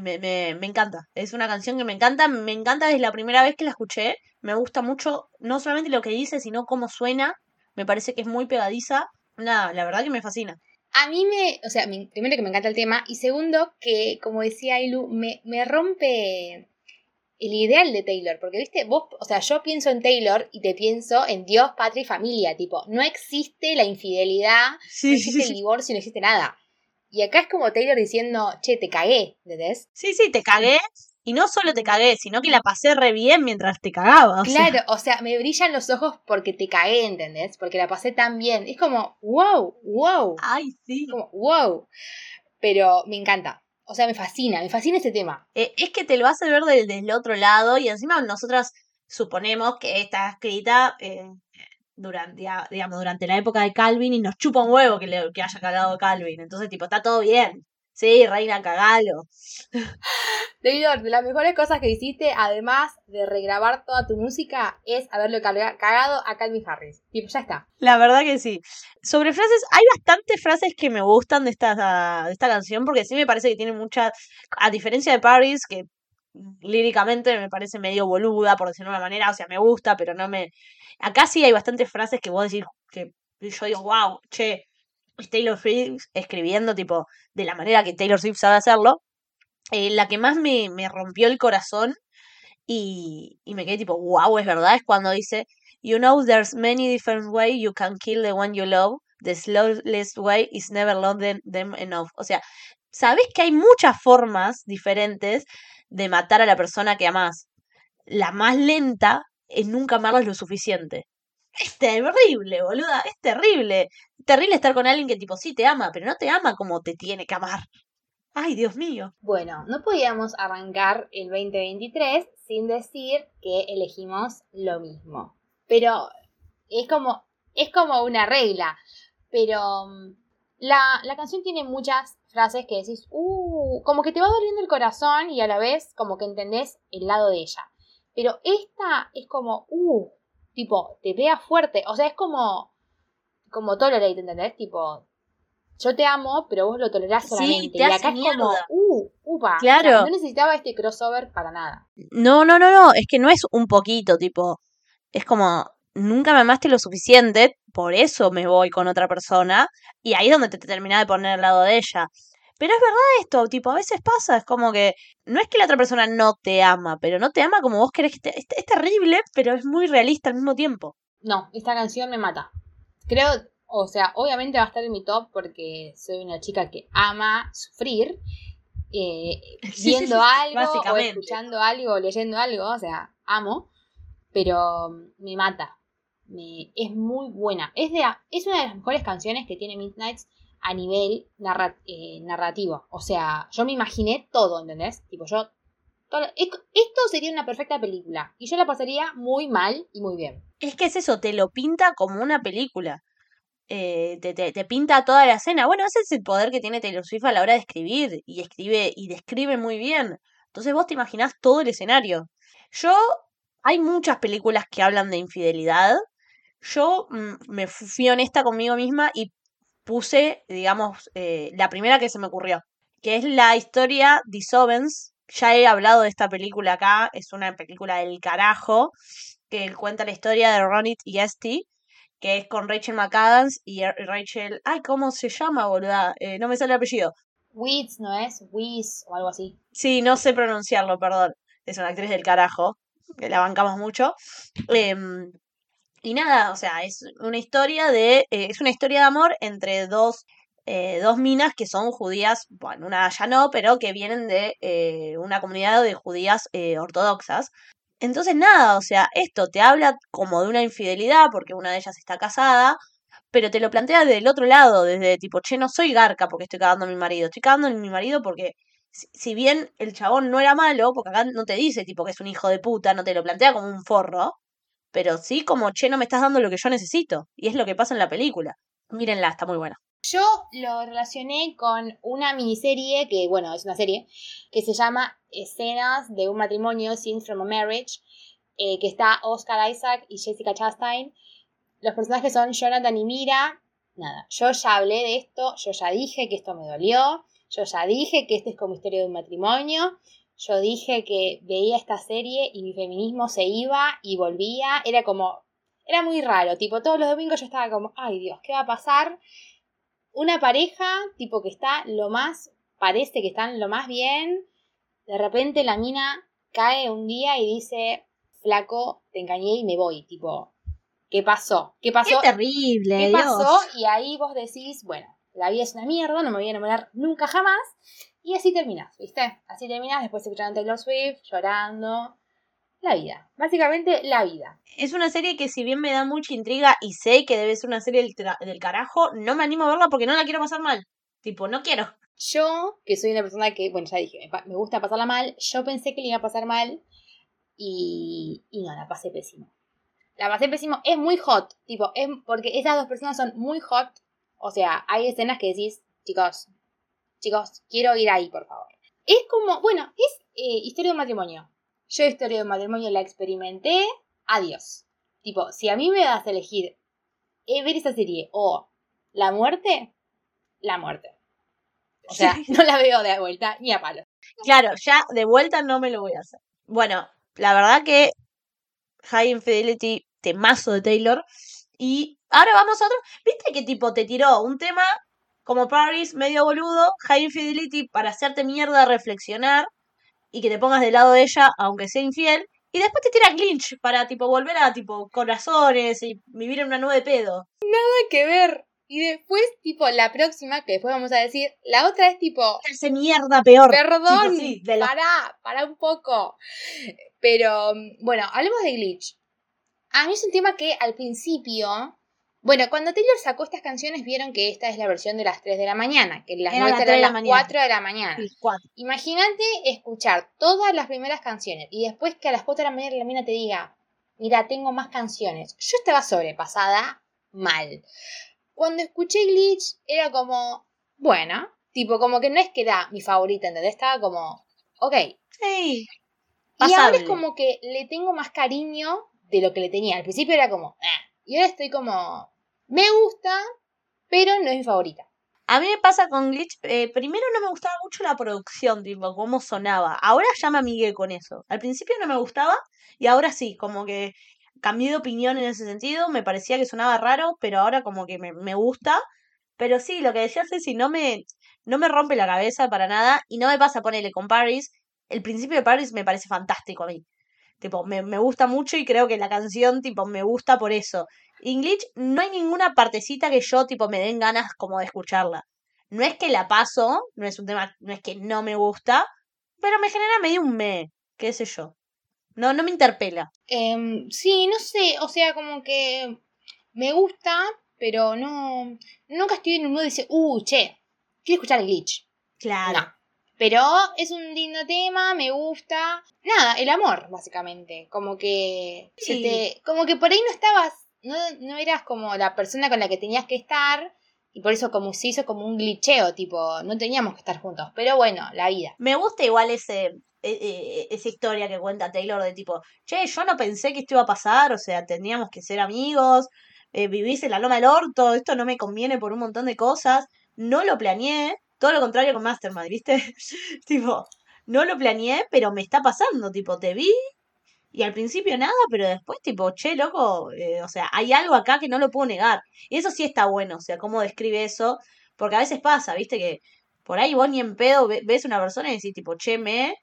[0.00, 1.08] me, me, me encanta.
[1.14, 4.16] Es una canción que me encanta, me encanta desde la primera vez que la escuché.
[4.40, 7.34] Me gusta mucho, no solamente lo que dice, sino cómo suena.
[7.74, 9.06] Me parece que es muy pegadiza.
[9.36, 10.56] Nada, la verdad que me fascina.
[10.92, 14.18] A mí me, o sea, me- primero que me encanta el tema y segundo que,
[14.22, 16.68] como decía Ailu, me, me rompe
[17.38, 20.74] el ideal de Taylor, porque viste, vos, o sea, yo pienso en Taylor y te
[20.74, 25.54] pienso en Dios, patria y familia, tipo, no existe la infidelidad, no Sí, existe el
[25.54, 26.58] divorcio, no existe nada.
[27.10, 29.88] Y acá es como Taylor diciendo, che, te cagué, ¿entendés?
[29.92, 30.78] Sí, sí, te cagué.
[31.22, 34.40] Y no solo te cagué, sino que la pasé re bien mientras te cagaba.
[34.40, 34.70] o sea.
[34.70, 37.58] Claro, o sea, me brillan los ojos porque te cagué, ¿entendés?
[37.58, 38.66] Porque la pasé tan bien.
[38.66, 40.36] Es como, wow, wow.
[40.40, 41.06] Ay, sí.
[41.10, 41.88] Como, wow.
[42.60, 43.62] Pero me encanta.
[43.84, 45.48] O sea, me fascina, me fascina este tema.
[45.54, 48.72] Eh, es que te lo hace ver del, del otro lado y encima nosotras
[49.08, 51.28] suponemos que está escrita eh,
[52.00, 55.42] durante, digamos, durante la época de Calvin y nos chupa un huevo que, le, que
[55.42, 56.40] haya cagado Calvin.
[56.40, 57.66] Entonces, tipo, está todo bien.
[57.92, 59.28] Sí, reina, cagalo.
[60.62, 65.42] Taylor, de las mejores cosas que hiciste, además de regrabar toda tu música, es haberlo
[65.42, 67.02] cagado a Calvin Harris.
[67.10, 67.68] Tipo, ya está.
[67.76, 68.60] La verdad que sí.
[69.02, 73.14] Sobre frases, hay bastantes frases que me gustan de esta, de esta canción porque sí
[73.14, 74.12] me parece que tiene muchas,
[74.56, 75.84] a diferencia de Paris, que
[76.60, 80.14] líricamente me parece medio boluda, por decirlo de una manera, o sea, me gusta, pero
[80.14, 80.50] no me...
[80.98, 83.10] Acá sí hay bastantes frases que vos decís que
[83.40, 84.64] yo digo, wow, che,
[85.30, 89.02] Taylor Swift escribiendo tipo de la manera que Taylor Swift sabe hacerlo.
[89.72, 91.94] Eh, la que más me, me rompió el corazón
[92.66, 95.46] y, y me quedé tipo, wow, es verdad, es cuando dice,
[95.82, 98.98] You know there's many different ways you can kill the one you love.
[99.22, 102.10] The slowest way is never love them, enough.
[102.16, 102.40] O sea,
[102.90, 105.44] sabes que hay muchas formas diferentes
[105.90, 107.48] de matar a la persona que amás.
[108.06, 111.06] La más lenta es nunca amarlos lo suficiente.
[111.52, 113.88] Es terrible, boluda, es terrible.
[114.24, 116.94] Terrible estar con alguien que tipo sí te ama, pero no te ama como te
[116.94, 117.60] tiene que amar.
[118.32, 119.12] Ay, Dios mío.
[119.20, 125.36] Bueno, no podíamos arrancar el 2023 sin decir que elegimos lo mismo.
[125.66, 126.08] Pero
[126.68, 128.78] es como, es como una regla.
[129.30, 130.14] Pero mm,
[130.60, 134.68] la, la canción tiene muchas frases que decís, uh, como que te va doliendo el
[134.68, 137.62] corazón y a la vez como que entendés el lado de ella.
[138.14, 140.10] Pero esta es como, uh,
[140.52, 141.82] tipo, te pega fuerte.
[141.86, 142.74] O sea, es como,
[143.50, 144.54] como tolerate, ¿entendés?
[144.56, 145.06] Tipo,
[145.78, 147.78] yo te amo, pero vos lo tolerás Sí, solamente.
[147.78, 149.56] te y acá es como, uh, upa.
[149.60, 149.88] Claro.
[149.88, 151.88] O sea, no necesitaba este crossover para nada.
[152.10, 154.60] No, no, no, no, es que no es un poquito, tipo,
[155.10, 155.64] es como,
[156.00, 159.68] nunca me amaste lo suficiente, por eso me voy con otra persona,
[160.02, 162.08] y ahí es donde te, te de poner al lado de ella.
[162.58, 165.64] Pero es verdad esto, tipo, a veces pasa, es como que no es que la
[165.64, 168.38] otra persona no te ama, pero no te ama como vos querés que te...
[168.38, 170.94] Es, es terrible, pero es muy realista al mismo tiempo.
[171.22, 172.50] No, esta canción me mata.
[173.08, 173.28] Creo,
[173.66, 177.50] o sea, obviamente va a estar en mi top porque soy una chica que ama
[177.54, 178.18] sufrir.
[178.92, 179.40] eh,
[179.82, 183.70] viendo algo, o escuchando algo, o leyendo algo, o sea, amo.
[184.32, 185.79] Pero me mata.
[186.30, 187.72] Me, es muy buena.
[187.74, 190.28] Es, de, es una de las mejores canciones que tiene Midnights
[190.62, 191.26] a nivel
[191.86, 192.86] eh, narrativo.
[192.90, 195.02] O sea, yo me imaginé todo, ¿entendés?
[195.08, 195.48] Tipo, yo.
[196.08, 198.34] todo- es- esto sería una perfecta película.
[198.38, 200.42] Y yo la pasaría muy mal y muy bien.
[200.60, 203.02] Es que es eso, te lo pinta como una película.
[203.68, 205.66] Eh, te, te, te pinta toda la escena.
[205.66, 208.22] Bueno, ese es el poder que tiene Taylor Swift a la hora de escribir.
[208.26, 210.18] Y escribe, y describe muy bien.
[210.46, 212.26] Entonces vos te imaginás todo el escenario.
[212.72, 212.92] Yo,
[213.62, 215.94] hay muchas películas que hablan de infidelidad.
[216.60, 219.32] Yo mm, me fu- fui honesta conmigo misma y
[219.84, 222.62] puse, digamos, eh, la primera que se me ocurrió.
[223.02, 225.12] Que es la historia Dissolvence.
[225.28, 227.10] Ya he hablado de esta película acá.
[227.12, 228.92] Es una película del carajo
[229.48, 231.66] que cuenta la historia de Ronit y Esty,
[232.20, 234.60] que es con Rachel McAdams y Rachel.
[234.64, 236.14] Ay, ¿cómo se llama, boluda?
[236.20, 237.14] Eh, no me sale el apellido.
[237.52, 238.44] Wiz, ¿no es?
[238.52, 239.58] Wiz o algo así.
[239.72, 241.32] Sí, no sé pronunciarlo, perdón.
[241.66, 242.76] Es una actriz del carajo,
[243.18, 244.14] que la bancamos mucho.
[244.68, 245.32] Em,
[246.02, 248.20] y nada, o sea, es una historia de.
[248.30, 250.24] eh, es una historia de amor entre dos.
[250.66, 255.16] eh, dos minas que son judías, bueno, una ya no, pero que vienen de eh,
[255.18, 257.50] una comunidad de judías eh, ortodoxas.
[258.00, 261.96] Entonces, nada, o sea, esto te habla como de una infidelidad, porque una de ellas
[261.98, 262.76] está casada,
[263.30, 266.58] pero te lo plantea del otro lado, desde tipo, che, no soy garca porque estoy
[266.58, 268.52] cagando a mi marido, estoy cagando a mi marido porque
[268.90, 272.12] si, si bien el chabón no era malo, porque acá no te dice tipo que
[272.12, 274.34] es un hijo de puta, no te lo plantea como un forro,
[274.90, 277.28] pero sí como, che, no me estás dando lo que yo necesito.
[277.36, 278.56] Y es lo que pasa en la película.
[278.90, 279.76] Mírenla, está muy buena.
[280.02, 280.22] Yo
[280.52, 284.06] lo relacioné con una miniserie que, bueno, es una serie,
[284.50, 288.00] que se llama Escenas de un matrimonio, Scenes from a Marriage,
[288.56, 291.12] eh, que está Oscar Isaac y Jessica Chastain.
[291.80, 293.62] Los personajes son Jonathan y Mira.
[293.94, 297.86] Nada, yo ya hablé de esto, yo ya dije que esto me dolió, yo ya
[297.86, 299.98] dije que este es como historia de un matrimonio,
[300.46, 305.40] yo dije que veía esta serie y mi feminismo se iba y volvía, era como,
[305.84, 308.66] era muy raro, tipo todos los domingos yo estaba como, ay Dios, ¿qué va a
[308.66, 309.18] pasar?
[310.12, 314.44] una pareja, tipo que está lo más, parece que están lo más bien,
[315.06, 316.20] de repente la mina
[316.52, 318.06] cae un día y dice,
[318.42, 320.52] flaco, te engañé y me voy, tipo,
[321.08, 321.76] ¿qué pasó?
[321.80, 322.20] ¿Qué Qué pasó?
[322.20, 323.20] terrible, ¿Qué Dios.
[323.22, 323.58] pasó?
[323.76, 326.90] Y ahí vos decís, bueno, la vida es una mierda, no me voy a enamorar
[326.92, 327.60] nunca jamás,
[328.22, 329.40] y así terminás, ¿viste?
[329.46, 332.16] Así terminás, después escuchando Taylor Swift, llorando,
[332.80, 334.58] la vida, básicamente la vida.
[334.76, 337.68] Es una serie que si bien me da mucha intriga y sé que debe ser
[337.68, 340.60] una serie del, del carajo, no me animo a verla porque no la quiero pasar
[340.60, 340.86] mal.
[341.20, 341.92] Tipo, no quiero.
[342.16, 345.94] Yo, que soy una persona que, bueno, ya dije, me gusta pasarla mal, yo pensé
[345.94, 346.82] que le iba a pasar mal
[347.56, 349.50] y, y no, la pasé pésimo.
[350.16, 353.88] La pasé pésimo, es muy hot, tipo, es porque esas dos personas son muy hot,
[354.36, 356.48] o sea, hay escenas que decís, chicos,
[357.20, 358.66] chicos, quiero ir ahí, por favor.
[359.06, 361.50] Es como, bueno, es eh, historia de matrimonio.
[361.88, 363.86] Yo historia de matrimonio la experimenté,
[364.26, 364.86] adiós.
[365.22, 366.78] Tipo, si a mí me das a elegir
[367.46, 368.70] eh, ver esa serie o
[369.12, 369.92] la muerte,
[370.60, 371.10] la muerte.
[372.08, 374.02] O sea, no la veo de vuelta ni a palo.
[374.42, 376.40] Claro, ya de vuelta no me lo voy a hacer.
[376.66, 378.12] Bueno, la verdad que
[379.04, 381.24] High Infidelity, temazo de Taylor.
[381.78, 382.98] Y ahora vamos a otro.
[383.24, 384.84] ¿Viste que tipo te tiró un tema
[385.50, 389.66] como Paris, medio boludo, High Infidelity para hacerte mierda, reflexionar
[390.30, 392.46] y que te pongas del lado de ella, aunque sea infiel?
[392.70, 396.78] Y después te tira Glitch para tipo volver a tipo corazones y vivir en una
[396.78, 397.48] nube de pedo.
[397.64, 398.64] Nada que ver.
[398.86, 402.92] Y después, tipo, la próxima, que después vamos a decir, la otra es tipo, hace
[402.92, 403.72] mierda peor.
[403.72, 406.36] perdón, Tipo, sí, de la- pará, pará un poco.
[407.18, 409.16] Pero, bueno, hablemos de Glitch.
[409.90, 411.98] A mí es un tema que al principio,
[412.42, 415.58] bueno, cuando Taylor sacó estas canciones vieron que esta es la versión de las 3
[415.58, 417.40] de la mañana, que las Era las nuestras 3 de eran la las mañana.
[417.42, 418.16] 4 de la mañana.
[418.16, 418.36] Sí.
[418.76, 422.96] Imagínate escuchar todas las primeras canciones y después que a las 4 de la mañana
[422.96, 423.76] la mina te diga,
[424.16, 425.54] mira, tengo más canciones.
[425.58, 427.82] Yo estaba sobrepasada mal.
[428.54, 433.48] Cuando escuché Glitch era como, bueno, tipo como que no es que era mi favorita,
[433.48, 433.74] ¿entendés?
[433.74, 434.44] Estaba como,
[434.80, 434.94] ok.
[435.40, 435.86] Sí.
[436.58, 439.96] Y ahora es como que le tengo más cariño de lo que le tenía.
[439.96, 441.09] Al principio era como, "Ah".
[441.30, 442.28] Y ahora estoy como,
[442.66, 443.30] me gusta,
[444.08, 445.04] pero no es mi favorita.
[445.46, 449.14] A mí me pasa con Glitch, eh, primero no me gustaba mucho la producción, tipo,
[449.14, 449.94] cómo sonaba.
[449.94, 451.44] Ahora ya me amigué con eso.
[451.48, 452.56] Al principio no me gustaba
[452.98, 454.12] y ahora sí, como que
[454.60, 456.08] cambié de opinión en ese sentido.
[456.08, 459.00] Me parecía que sonaba raro, pero ahora como que me, me gusta.
[459.56, 461.26] Pero sí, lo que decías es si no me,
[461.64, 464.72] no me rompe la cabeza para nada y no me pasa ponerle con Paris.
[465.08, 467.04] El principio de Paris me parece fantástico a mí.
[467.60, 471.06] Tipo, me, me gusta mucho y creo que la canción, tipo, me gusta por eso.
[471.40, 475.44] En Glitch no hay ninguna partecita que yo, tipo, me den ganas como de escucharla.
[475.90, 479.06] No es que la paso, no es un tema, no es que no me gusta,
[479.60, 481.76] pero me genera medio un me, qué sé yo.
[482.34, 483.30] No, no me interpela.
[483.46, 486.16] Em, sí, no sé, o sea, como que
[486.72, 487.44] me gusta,
[487.76, 490.78] pero no, nunca estoy en un modo de decir, uh, che,
[491.24, 492.06] quiero escuchar el glitch.
[492.38, 492.80] Claro.
[492.80, 492.99] No.
[493.40, 493.62] Pero
[493.96, 496.04] es un lindo tema, me gusta.
[496.24, 497.88] Nada, el amor, básicamente.
[497.90, 498.92] Como que.
[498.98, 499.22] se Sí.
[499.22, 500.74] te- como que por ahí no estabas.
[501.02, 503.94] No, no eras como la persona con la que tenías que estar.
[504.34, 507.68] Y por eso como se hizo como un glitcheo, tipo, no teníamos que estar juntos.
[507.74, 508.74] Pero bueno, la vida.
[508.76, 509.86] Me gusta igual ese,
[510.22, 513.94] e- e- esa historia que cuenta Taylor de tipo, che, yo no pensé que esto
[513.94, 516.26] iba a pasar, o sea, teníamos que ser amigos,
[516.74, 519.56] eh, vivís en la loma del orto, esto no me conviene por un montón de
[519.56, 520.04] cosas,
[520.36, 523.14] no lo planeé, todo lo contrario con Mastermind, ¿viste?
[523.66, 524.06] tipo,
[524.46, 526.90] no lo planeé, pero me está pasando, tipo, te vi
[527.72, 531.58] y al principio nada, pero después tipo, che, loco, eh, o sea, hay algo acá
[531.60, 532.40] que no lo puedo negar.
[532.68, 534.78] Y eso sí está bueno, o sea, cómo describe eso,
[535.16, 536.18] porque a veces pasa, ¿viste?
[536.18, 536.40] Que
[536.82, 539.74] por ahí vos ni en pedo ve- ves una persona y decís tipo, che, me...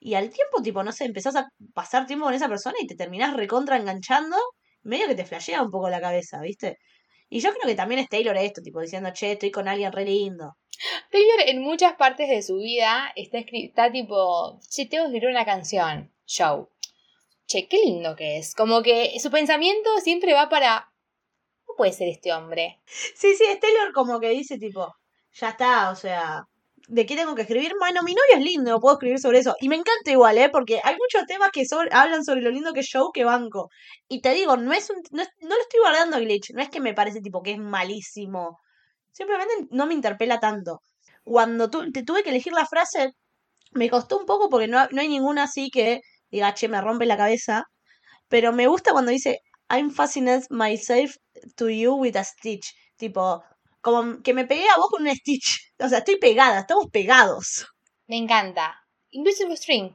[0.00, 2.94] Y al tiempo, tipo, no sé, empezás a pasar tiempo con esa persona y te
[2.96, 4.36] terminás recontra enganchando,
[4.82, 6.78] medio que te flashea un poco la cabeza, ¿viste?
[7.28, 10.04] Y yo creo que también es Taylor esto, tipo, diciendo, che, estoy con alguien re
[10.04, 10.56] lindo.
[11.10, 15.44] Taylor en muchas partes de su vida está, está tipo, che, tengo que escribir una
[15.44, 16.12] canción.
[16.26, 16.70] Show.
[17.46, 18.54] Che, qué lindo que es.
[18.54, 20.90] Como que su pensamiento siempre va para.
[21.68, 22.80] No puede ser este hombre.
[22.86, 24.94] Sí, sí, es Taylor como que dice, tipo,
[25.32, 26.48] ya está, o sea,
[26.88, 27.72] ¿de qué tengo que escribir?
[27.78, 29.56] Bueno, mi novio es lindo, puedo escribir sobre eso.
[29.60, 30.48] Y me encanta igual, ¿eh?
[30.50, 33.68] Porque hay muchos temas que sobre- hablan sobre lo lindo que es Joe que banco.
[34.08, 36.80] Y te digo, no es un, no, no lo estoy guardando Glitch, no es que
[36.80, 38.58] me parece tipo que es malísimo.
[39.12, 40.80] Simplemente no me interpela tanto.
[41.24, 43.12] Cuando tu- te tuve que elegir la frase,
[43.72, 47.06] me costó un poco porque no, no hay ninguna así que diga, che, me rompe
[47.06, 47.64] la cabeza.
[48.28, 51.16] Pero me gusta cuando dice, I'm fascinated myself
[51.56, 52.74] to you with a stitch.
[52.96, 53.42] Tipo,
[53.84, 55.60] como que me pegué a vos con un stitch.
[55.84, 57.66] O sea, estoy pegada, estamos pegados.
[58.06, 58.80] Me encanta.
[59.10, 59.92] Invisible String.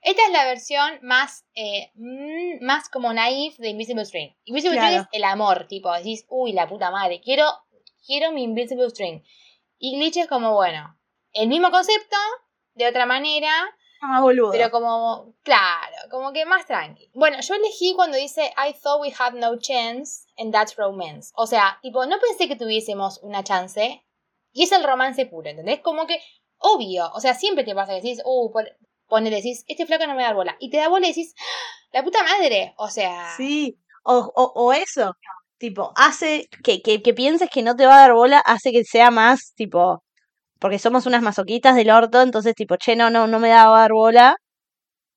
[0.00, 4.30] Esta es la versión más, eh, mm, más como naive de Invisible String.
[4.44, 7.46] Invisible String es el amor, tipo, decís, uy, la puta madre, quiero,
[8.06, 9.22] quiero mi Invisible String.
[9.76, 10.96] Y Glitch es como, bueno,
[11.32, 12.16] el mismo concepto,
[12.74, 13.52] de otra manera,
[14.00, 14.52] Ah, boludo.
[14.52, 17.10] pero como, claro, como que más tranqui.
[17.14, 21.32] Bueno, yo elegí cuando dice I thought we had no chance and that's romance.
[21.34, 24.04] O sea, tipo, no pensé que tuviésemos una chance
[24.52, 25.80] y es el romance puro, ¿entendés?
[25.80, 26.20] Como que,
[26.58, 28.68] obvio, o sea, siempre te pasa que decís, uh, pon-
[29.08, 30.56] ponele, decís, este flaco no me da bola.
[30.60, 34.52] Y te da bola y decís, "Ah, la puta madre, o sea, Sí, o, o,
[34.54, 35.12] o eso.
[35.58, 38.84] Tipo, hace que, que, que pienses que no te va a dar bola, hace que
[38.84, 40.04] sea más, tipo,
[40.58, 43.80] porque somos unas masoquitas del orto, entonces, tipo, che, no, no, no me da a
[43.80, 44.36] dar bola,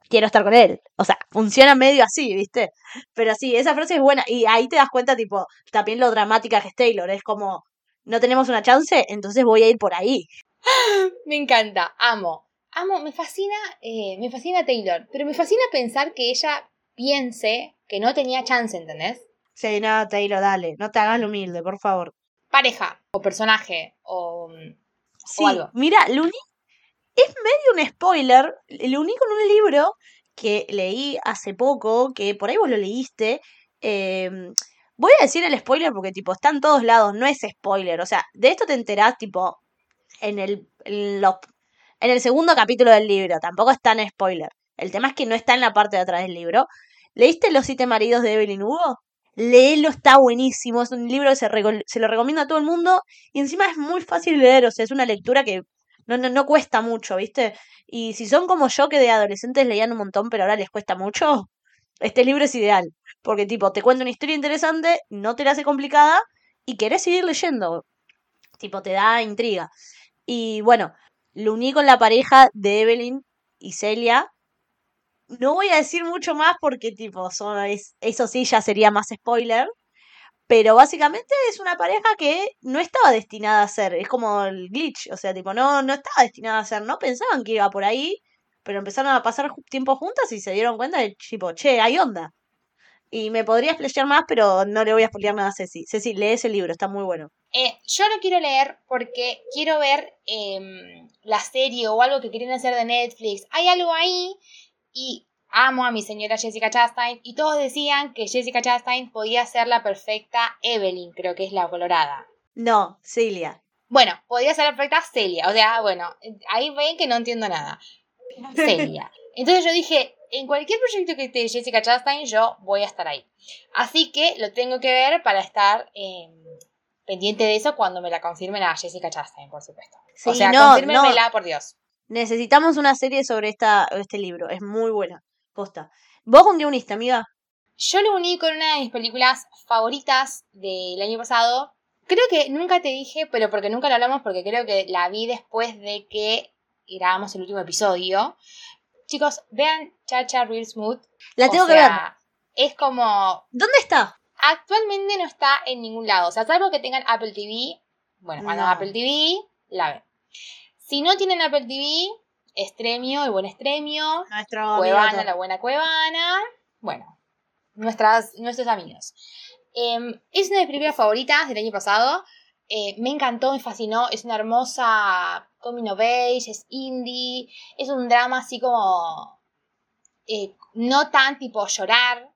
[0.10, 0.82] quiero estar con él.
[0.98, 2.72] O sea, funciona medio así, ¿viste?
[3.14, 4.24] Pero sí, esa frase es buena.
[4.28, 7.10] Y ahí te das cuenta, tipo, también lo dramática que es Taylor.
[7.10, 7.64] Es como,
[8.04, 10.26] no tenemos una chance, entonces voy a ir por ahí.
[11.26, 12.48] me encanta, amo.
[12.74, 18.00] Amo, me fascina, eh, me fascina Taylor, pero me fascina pensar que ella piense que
[18.00, 19.22] no tenía chance, ¿entendés?
[19.54, 22.14] Sí, no, Taylor, dale, no te hagas lo humilde, por favor.
[22.50, 24.81] pareja o personaje o, mm,
[25.32, 26.32] Sí, mira, lo, uni-
[27.16, 28.56] es medio un spoiler.
[28.68, 29.94] Lo único en un libro
[30.36, 33.42] que leí hace poco, que por ahí vos lo leíste.
[33.82, 34.54] em,
[34.98, 38.02] voy a decir el spoiler porque, tipo, está en todos lados, no es spoiler.
[38.02, 39.58] O sea, de esto te enterás, tipo,
[40.22, 41.24] en el, en
[42.00, 43.40] en el segundo capítulo del libro.
[43.40, 44.50] Tampoco es tan spoiler.
[44.78, 46.68] El tema es que no está en la parte de atrás del libro.
[47.14, 48.98] ¿Leíste Los siete maridos de Evelyn Hugo?
[49.36, 50.82] Léelo, está buenísimo.
[50.82, 51.50] Es un libro que se,
[51.86, 53.02] se lo recomiendo a todo el mundo.
[53.34, 54.66] Y encima es muy fácil leer.
[54.66, 55.62] O sea, es una lectura que
[56.08, 57.54] no, no, no cuesta mucho, ¿viste?
[57.88, 60.96] Y si son como yo, que de adolescentes leían un montón, pero ahora les cuesta
[60.96, 61.50] mucho,
[62.00, 62.86] este libro es ideal.
[63.22, 66.20] Porque, tipo, te cuenta una historia interesante, no te la hace complicada
[66.66, 67.86] y querés seguir leyendo.
[68.60, 69.70] Tipo, te da intriga.
[70.26, 70.94] Y bueno,
[71.34, 73.26] lo único en la pareja de Evelyn
[73.60, 74.28] y Celia.
[75.40, 79.08] No voy a decir mucho más porque, tipo, son, es- eso sí ya sería más
[79.14, 79.68] spoiler.
[80.48, 83.96] Pero básicamente es una pareja que no estaba destinada a ser.
[83.96, 85.10] Es como el glitch.
[85.12, 86.84] O sea, tipo, no, no estaba destinada a ser.
[86.84, 88.18] No pensaban que iba por ahí.
[88.64, 92.32] Pero empezaron a pasar tiempo juntas y se dieron cuenta de, tipo, che, hay onda.
[93.10, 95.86] Y me podría explayar más, pero no le voy a spoilear nada a Ceci.
[95.86, 97.30] Ceci, lee ese libro, está muy bueno.
[97.54, 102.52] Eh, yo lo quiero leer porque quiero ver em, la serie o algo que quieren
[102.52, 103.46] hacer de Netflix.
[103.52, 104.34] Hay algo ahí
[104.94, 109.68] y amo a mi señora Jessica Chastain y todos decían que Jessica Chastain podía ser
[109.68, 112.28] la perfecta Evelyn, creo que es la colorada.
[112.54, 113.62] No, Celia.
[113.88, 116.08] Bueno, podría ser la perfecta Celia, o sea, bueno,
[116.50, 117.80] ahí ven que no entiendo nada.
[118.56, 119.12] Celia.
[119.36, 123.26] Entonces yo dije, en cualquier proyecto que esté Jessica Chastain, yo voy a estar ahí.
[123.74, 126.32] Así que lo tengo que ver para estar em,
[127.06, 129.98] pendiente de eso cuando me la confirmen a Jessica Chastain, por supuesto.
[129.98, 131.76] o Sí, sea, no, confírmenmela, por Dios.
[132.12, 134.50] Necesitamos una serie sobre esta, este libro.
[134.50, 135.24] Es muy buena.
[135.54, 135.90] Posta.
[136.26, 137.26] ¿Vos con qué uniste, amiga?
[137.78, 141.72] Yo lo uní con una de mis películas favoritas del año pasado.
[142.08, 145.26] Creo que nunca te dije, pero porque nunca lo hablamos, porque creo que la vi
[145.26, 146.54] después de que
[146.86, 148.36] grabamos el último episodio.
[149.08, 151.02] Chicos, vean Chacha Real Smooth.
[151.38, 151.92] La O tengo que ver.
[152.56, 153.48] Es como.
[153.52, 154.20] ¿Dónde está?
[154.36, 156.28] Actualmente no está en ningún lado.
[156.28, 157.82] O sea, salvo que tengan Apple TV.
[158.20, 158.70] Bueno, cuando No.
[158.70, 159.38] Apple TV,
[159.70, 160.04] la ven.
[160.92, 162.10] Si no tienen Apple TV,
[162.54, 164.26] Estremio, el buen Estremio.
[164.30, 166.42] Nuestro Cuevana, la buena Cuevana.
[166.82, 167.18] Bueno,
[167.76, 169.14] nuestras, nuestros amigos.
[169.74, 172.26] Em, es una de mis películas favoritas del año pasado.
[172.68, 174.10] Eh, me encantó, me fascinó.
[174.10, 177.48] Es una hermosa coming of age, es indie.
[177.78, 179.40] Es un drama así como.
[180.28, 182.34] eh, no tan tipo llorar.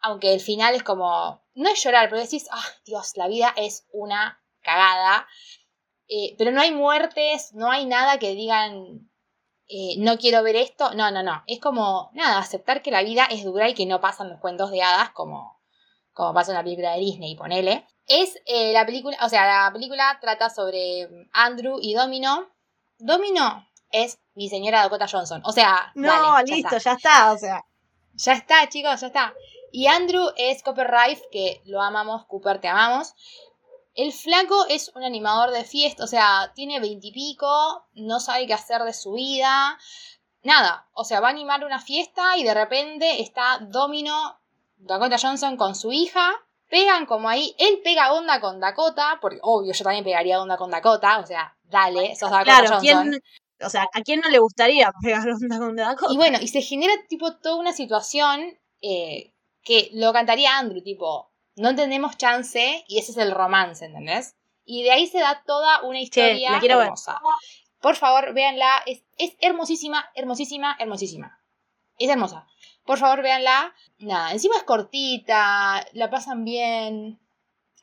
[0.00, 1.42] Aunque el final es como.
[1.54, 5.26] No es llorar, pero decís, ah, Dios, la vida es una cagada.
[6.12, 9.08] Eh, pero no hay muertes, no hay nada que digan
[9.72, 10.92] eh, no quiero ver esto.
[10.94, 11.44] No, no, no.
[11.46, 14.72] Es como, nada, aceptar que la vida es dura y que no pasan los cuentos
[14.72, 15.60] de hadas como,
[16.12, 17.86] como pasa en la película de Disney, ponele.
[18.08, 22.48] Es eh, la película, o sea, la película trata sobre Andrew y Domino.
[22.98, 25.40] Domino es mi señora Dakota Johnson.
[25.44, 26.90] O sea, No, dale, ya listo, está.
[26.90, 27.32] ya está.
[27.32, 27.64] O sea,
[28.14, 29.34] Ya está, chicos, ya está.
[29.70, 33.14] Y Andrew es Cooper Rife, que lo amamos, Cooper, te amamos.
[34.00, 38.82] El flaco es un animador de fiesta, o sea, tiene veintipico, no sabe qué hacer
[38.82, 39.78] de su vida.
[40.42, 44.40] Nada, o sea, va a animar una fiesta y de repente está Domino,
[44.78, 46.32] Dakota Johnson con su hija.
[46.70, 50.70] Pegan como ahí, él pega onda con Dakota, porque obvio yo también pegaría onda con
[50.70, 53.10] Dakota, o sea, dale, sos Dakota claro, Johnson.
[53.10, 53.22] ¿quién,
[53.60, 56.14] o sea, ¿a quién no le gustaría pegar onda con Dakota?
[56.14, 61.29] Y bueno, y se genera tipo toda una situación eh, que lo cantaría Andrew, tipo,
[61.56, 64.36] no tenemos chance y ese es el romance, ¿entendés?
[64.64, 66.86] Y de ahí se da toda una historia la quiero ver.
[66.86, 67.20] hermosa.
[67.80, 71.42] Por favor, véanla, es, es hermosísima, hermosísima, hermosísima.
[71.98, 72.46] Es hermosa.
[72.84, 73.74] Por favor, véanla.
[73.98, 77.20] Nada, encima es cortita, la pasan bien.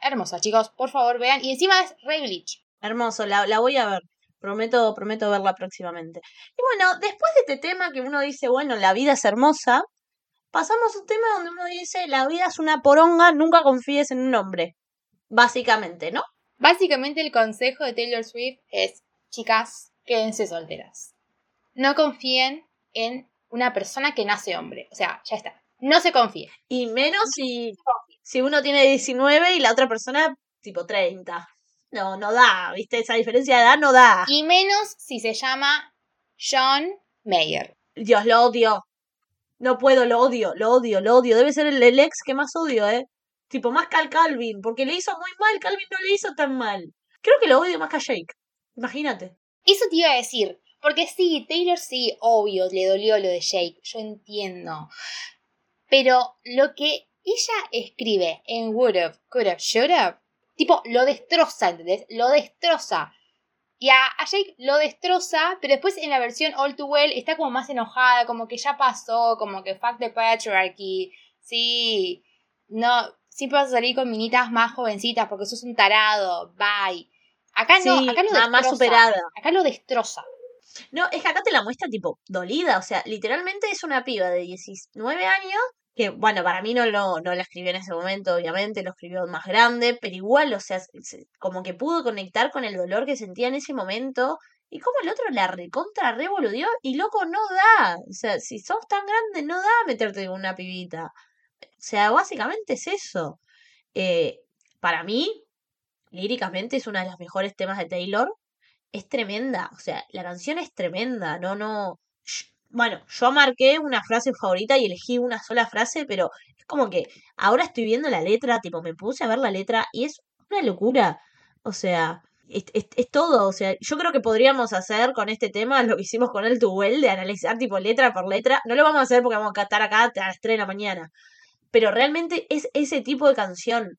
[0.01, 1.43] Hermosa, chicos, por favor, vean.
[1.43, 2.63] Y encima es Ray Bleach.
[2.81, 4.01] Hermoso, la, la voy a ver.
[4.39, 6.21] Prometo, prometo verla próximamente.
[6.55, 9.83] Y bueno, después de este tema que uno dice, bueno, la vida es hermosa,
[10.57, 14.21] pasamos a un tema donde uno dice, la vida es una poronga, nunca confíes en
[14.21, 14.75] un hombre.
[15.29, 16.23] Básicamente, ¿no?
[16.57, 21.13] Básicamente el consejo de Taylor Swift es, chicas, quédense solteras.
[21.75, 24.87] No confíen en una persona que nace hombre.
[24.91, 25.61] O sea, ya está.
[25.77, 26.49] No se confíen.
[26.67, 27.73] Y menos si,
[28.23, 31.47] si uno tiene 19 y la otra persona tipo 30.
[31.91, 32.97] No, no da, ¿viste?
[32.97, 34.25] Esa diferencia de edad no da.
[34.27, 35.93] Y menos si se llama
[36.35, 36.89] John
[37.23, 37.77] Mayer.
[37.93, 38.86] Dios, lo odio.
[39.59, 41.37] No puedo, lo odio, lo odio, lo odio.
[41.37, 43.05] Debe ser el, ex que más odio, ¿eh?
[43.49, 46.57] Tipo, más que al Calvin, porque le hizo muy mal, Calvin no le hizo tan
[46.57, 46.93] mal.
[47.21, 48.33] Creo que lo odio más que a Jake.
[48.75, 49.37] Imagínate.
[49.65, 50.59] Eso te iba a decir.
[50.81, 53.79] Porque sí, Taylor sí, obvio, le dolió lo de Jake.
[53.83, 54.89] Yo entiendo.
[55.89, 60.17] Pero lo que ella escribe en Would Have, Could Have,
[60.55, 62.05] tipo, lo destroza, ¿entendés?
[62.09, 63.13] Lo destroza.
[63.79, 67.37] Y a, a Jake lo destroza, pero después en la versión All Too Well está
[67.37, 71.11] como más enojada, como que ya pasó, como que fuck the patriarchy.
[71.39, 72.23] Sí,
[72.67, 72.89] no,
[73.29, 77.07] siempre vas a salir con minitas más jovencitas porque sos un tarado, bye.
[77.53, 78.49] Acá no, acá lo destroza.
[78.49, 79.21] más superada.
[79.35, 80.25] Acá lo destroza.
[80.91, 84.29] No, es que acá te la muestra tipo dolida, o sea, literalmente es una piba
[84.29, 85.61] de 19 años,
[85.97, 89.27] que bueno, para mí no lo no la escribió en ese momento, obviamente, lo escribió
[89.27, 93.15] más grande, pero igual, o sea, se- como que pudo conectar con el dolor que
[93.17, 94.37] sentía en ese momento,
[94.69, 98.87] y como el otro la recontra revoludió, y loco, no da, o sea, si sos
[98.89, 101.05] tan grande, no da meterte con una pibita.
[101.61, 103.39] O sea, básicamente es eso.
[103.95, 104.39] Eh,
[104.81, 105.43] para mí,
[106.11, 108.33] líricamente es uno de los mejores temas de Taylor
[108.93, 111.99] es tremenda, o sea, la canción es tremenda, no, no.
[112.69, 117.07] Bueno, yo marqué una frase favorita y elegí una sola frase, pero es como que
[117.37, 120.61] ahora estoy viendo la letra, tipo, me puse a ver la letra y es una
[120.61, 121.19] locura.
[121.63, 123.47] O sea, es, es- es todo.
[123.47, 126.59] O sea, yo creo que podríamos hacer con este tema lo que hicimos con el
[126.59, 128.61] Tuwell, de analizar tipo letra por letra.
[128.65, 130.65] No lo vamos a hacer porque vamos a estar acá a las 3 de la
[130.67, 131.09] mañana.
[131.71, 133.97] Pero realmente es ese tipo de canción.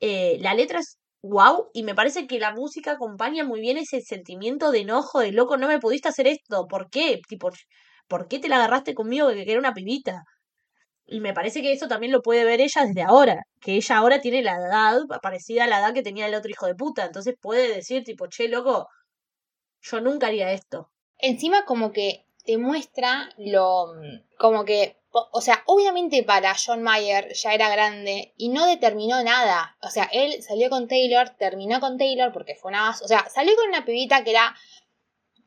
[0.00, 4.00] Eh, la letra es wow y me parece que la música acompaña muy bien ese
[4.02, 7.20] sentimiento de enojo, de loco, no me pudiste hacer esto, ¿por qué?
[7.28, 7.50] Tipo,
[8.10, 10.24] ¿por qué te la agarraste conmigo que era una pibita?
[11.06, 14.20] Y me parece que eso también lo puede ver ella desde ahora, que ella ahora
[14.20, 17.34] tiene la edad parecida a la edad que tenía el otro hijo de puta, entonces
[17.40, 18.88] puede decir tipo, che, loco,
[19.82, 20.90] yo nunca haría esto.
[21.18, 23.92] Encima como que te muestra lo...
[24.38, 24.96] como que...
[25.10, 29.76] o- O sea, obviamente para John Mayer ya era grande y no determinó nada.
[29.82, 32.90] O sea, él salió con Taylor, terminó con Taylor porque fue una...
[32.90, 34.54] O sea, salió con una pibita que era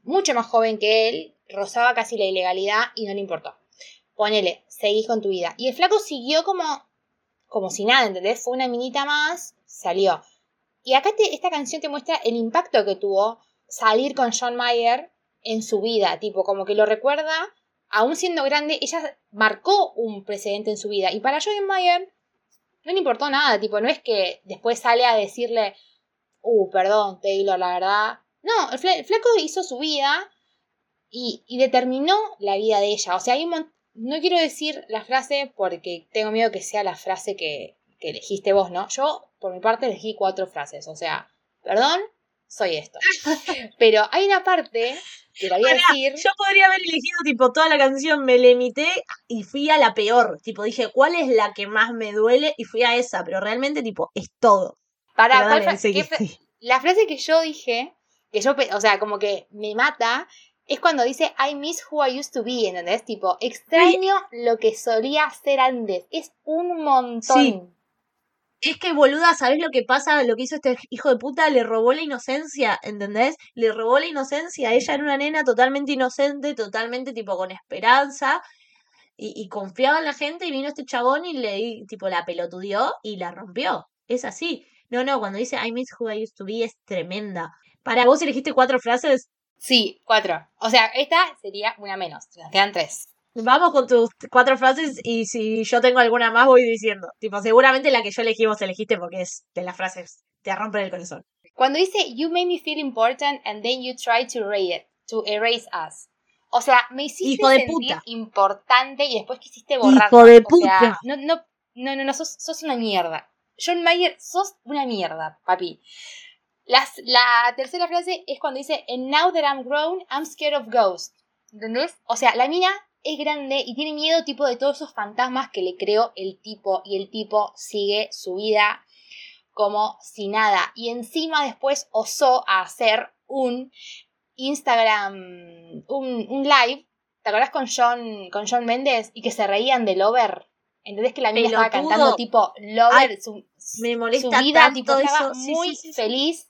[0.03, 3.55] mucho más joven que él, rozaba casi la ilegalidad y no le importó.
[4.15, 5.55] Ponele, seguís con tu vida.
[5.57, 6.63] Y el flaco siguió como...
[7.47, 8.43] como si nada, ¿entendés?
[8.43, 10.21] Fue una minita más, salió.
[10.83, 15.11] Y acá te- esta canción te muestra el impacto que tuvo salir con John Mayer
[15.41, 17.33] en su vida, tipo, como que lo recuerda,
[17.89, 21.11] aún siendo grande, ella marcó un precedente en su vida.
[21.11, 22.13] Y para John Mayer
[22.83, 25.75] no le importó nada, tipo, no es que después sale a decirle,
[26.41, 28.19] uh, perdón, Taylor, la verdad.
[28.41, 30.29] No, el, fla- el flaco hizo su vida
[31.15, 33.15] y, y determinó la vida de ella.
[33.15, 36.95] O sea, hay un no quiero decir la frase porque tengo miedo que sea la
[36.95, 38.87] frase que, que elegiste vos, ¿no?
[38.89, 40.87] Yo, por mi parte, elegí cuatro frases.
[40.87, 41.29] O sea,
[41.61, 42.01] perdón,
[42.47, 42.97] soy esto.
[43.77, 44.97] Pero hay una parte
[45.35, 46.15] que la voy a decir.
[46.15, 48.87] yo podría haber elegido tipo toda la canción, me limité
[49.27, 50.39] y fui a la peor.
[50.43, 52.55] Tipo, dije, ¿cuál es la que más me duele?
[52.57, 54.79] Y fui a esa, pero realmente tipo, es todo.
[55.37, 55.71] ¿cuál dale, fra-
[56.61, 57.93] la frase que yo dije,
[58.31, 60.27] que yo, o sea, como que me mata,
[60.65, 63.03] es cuando dice I miss who I used to be, ¿entendés?
[63.03, 66.05] Tipo, extraño lo que solía ser antes.
[66.09, 67.21] Es un montón.
[67.43, 67.61] Sí.
[68.61, 70.23] Es que, boluda, ¿sabés lo que pasa?
[70.23, 73.35] Lo que hizo este hijo de puta, le robó la inocencia, ¿entendés?
[73.55, 74.73] Le robó la inocencia.
[74.73, 78.41] Ella era una nena totalmente inocente, totalmente tipo con esperanza.
[79.17, 82.93] Y, y confiaba en la gente y vino este chabón y le tipo la pelotudió
[83.03, 83.85] y la rompió.
[84.07, 84.65] Es así.
[84.89, 87.51] No, no, cuando dice I miss who I used to be es tremenda.
[87.83, 89.27] Para vos elegiste cuatro frases.
[89.57, 90.45] Sí, cuatro.
[90.59, 92.25] O sea, esta sería una menos.
[92.35, 93.09] Nos quedan tres.
[93.35, 97.07] Vamos con tus cuatro frases y si yo tengo alguna más voy diciendo.
[97.19, 100.23] Tipo, seguramente la que yo elegí vos elegiste porque es de las frases.
[100.43, 101.25] Te rompen el corazón.
[101.55, 105.65] Cuando dice You made me feel important and then you tried to erase, to erase
[105.73, 106.09] us.
[106.49, 108.01] O sea, me hiciste Hijo de sentir puta.
[108.05, 110.07] importante y después quisiste borrar.
[110.09, 110.99] Hijo de O sea, puta.
[111.03, 111.41] no, no,
[111.73, 113.31] no, no, no, sos, sos una mierda.
[113.57, 115.81] John Mayer, sos una mierda, papi.
[116.65, 120.73] Las, la tercera frase es cuando dice And now that I'm grown, I'm scared of
[120.73, 121.13] ghosts.
[121.51, 121.95] ¿Entendés?
[122.05, 122.69] O sea, la mina
[123.03, 126.81] es grande y tiene miedo tipo de todos esos fantasmas que le creó el tipo
[126.85, 128.83] y el tipo sigue su vida
[129.51, 130.71] como si nada.
[130.75, 133.71] Y encima después osó a hacer un
[134.35, 135.13] Instagram,
[135.87, 136.87] un, un live,
[137.21, 139.11] ¿te acordás con John, con John Méndez?
[139.13, 140.47] Y que se reían de Lover.
[140.83, 143.45] ¿Entendés que la mina estaba cantando tipo Lover, Ay, su,
[143.79, 145.39] me su molesta vida, tanto tipo, estaba eso.
[145.51, 146.01] Muy sí, sí, sí.
[146.01, 146.49] feliz.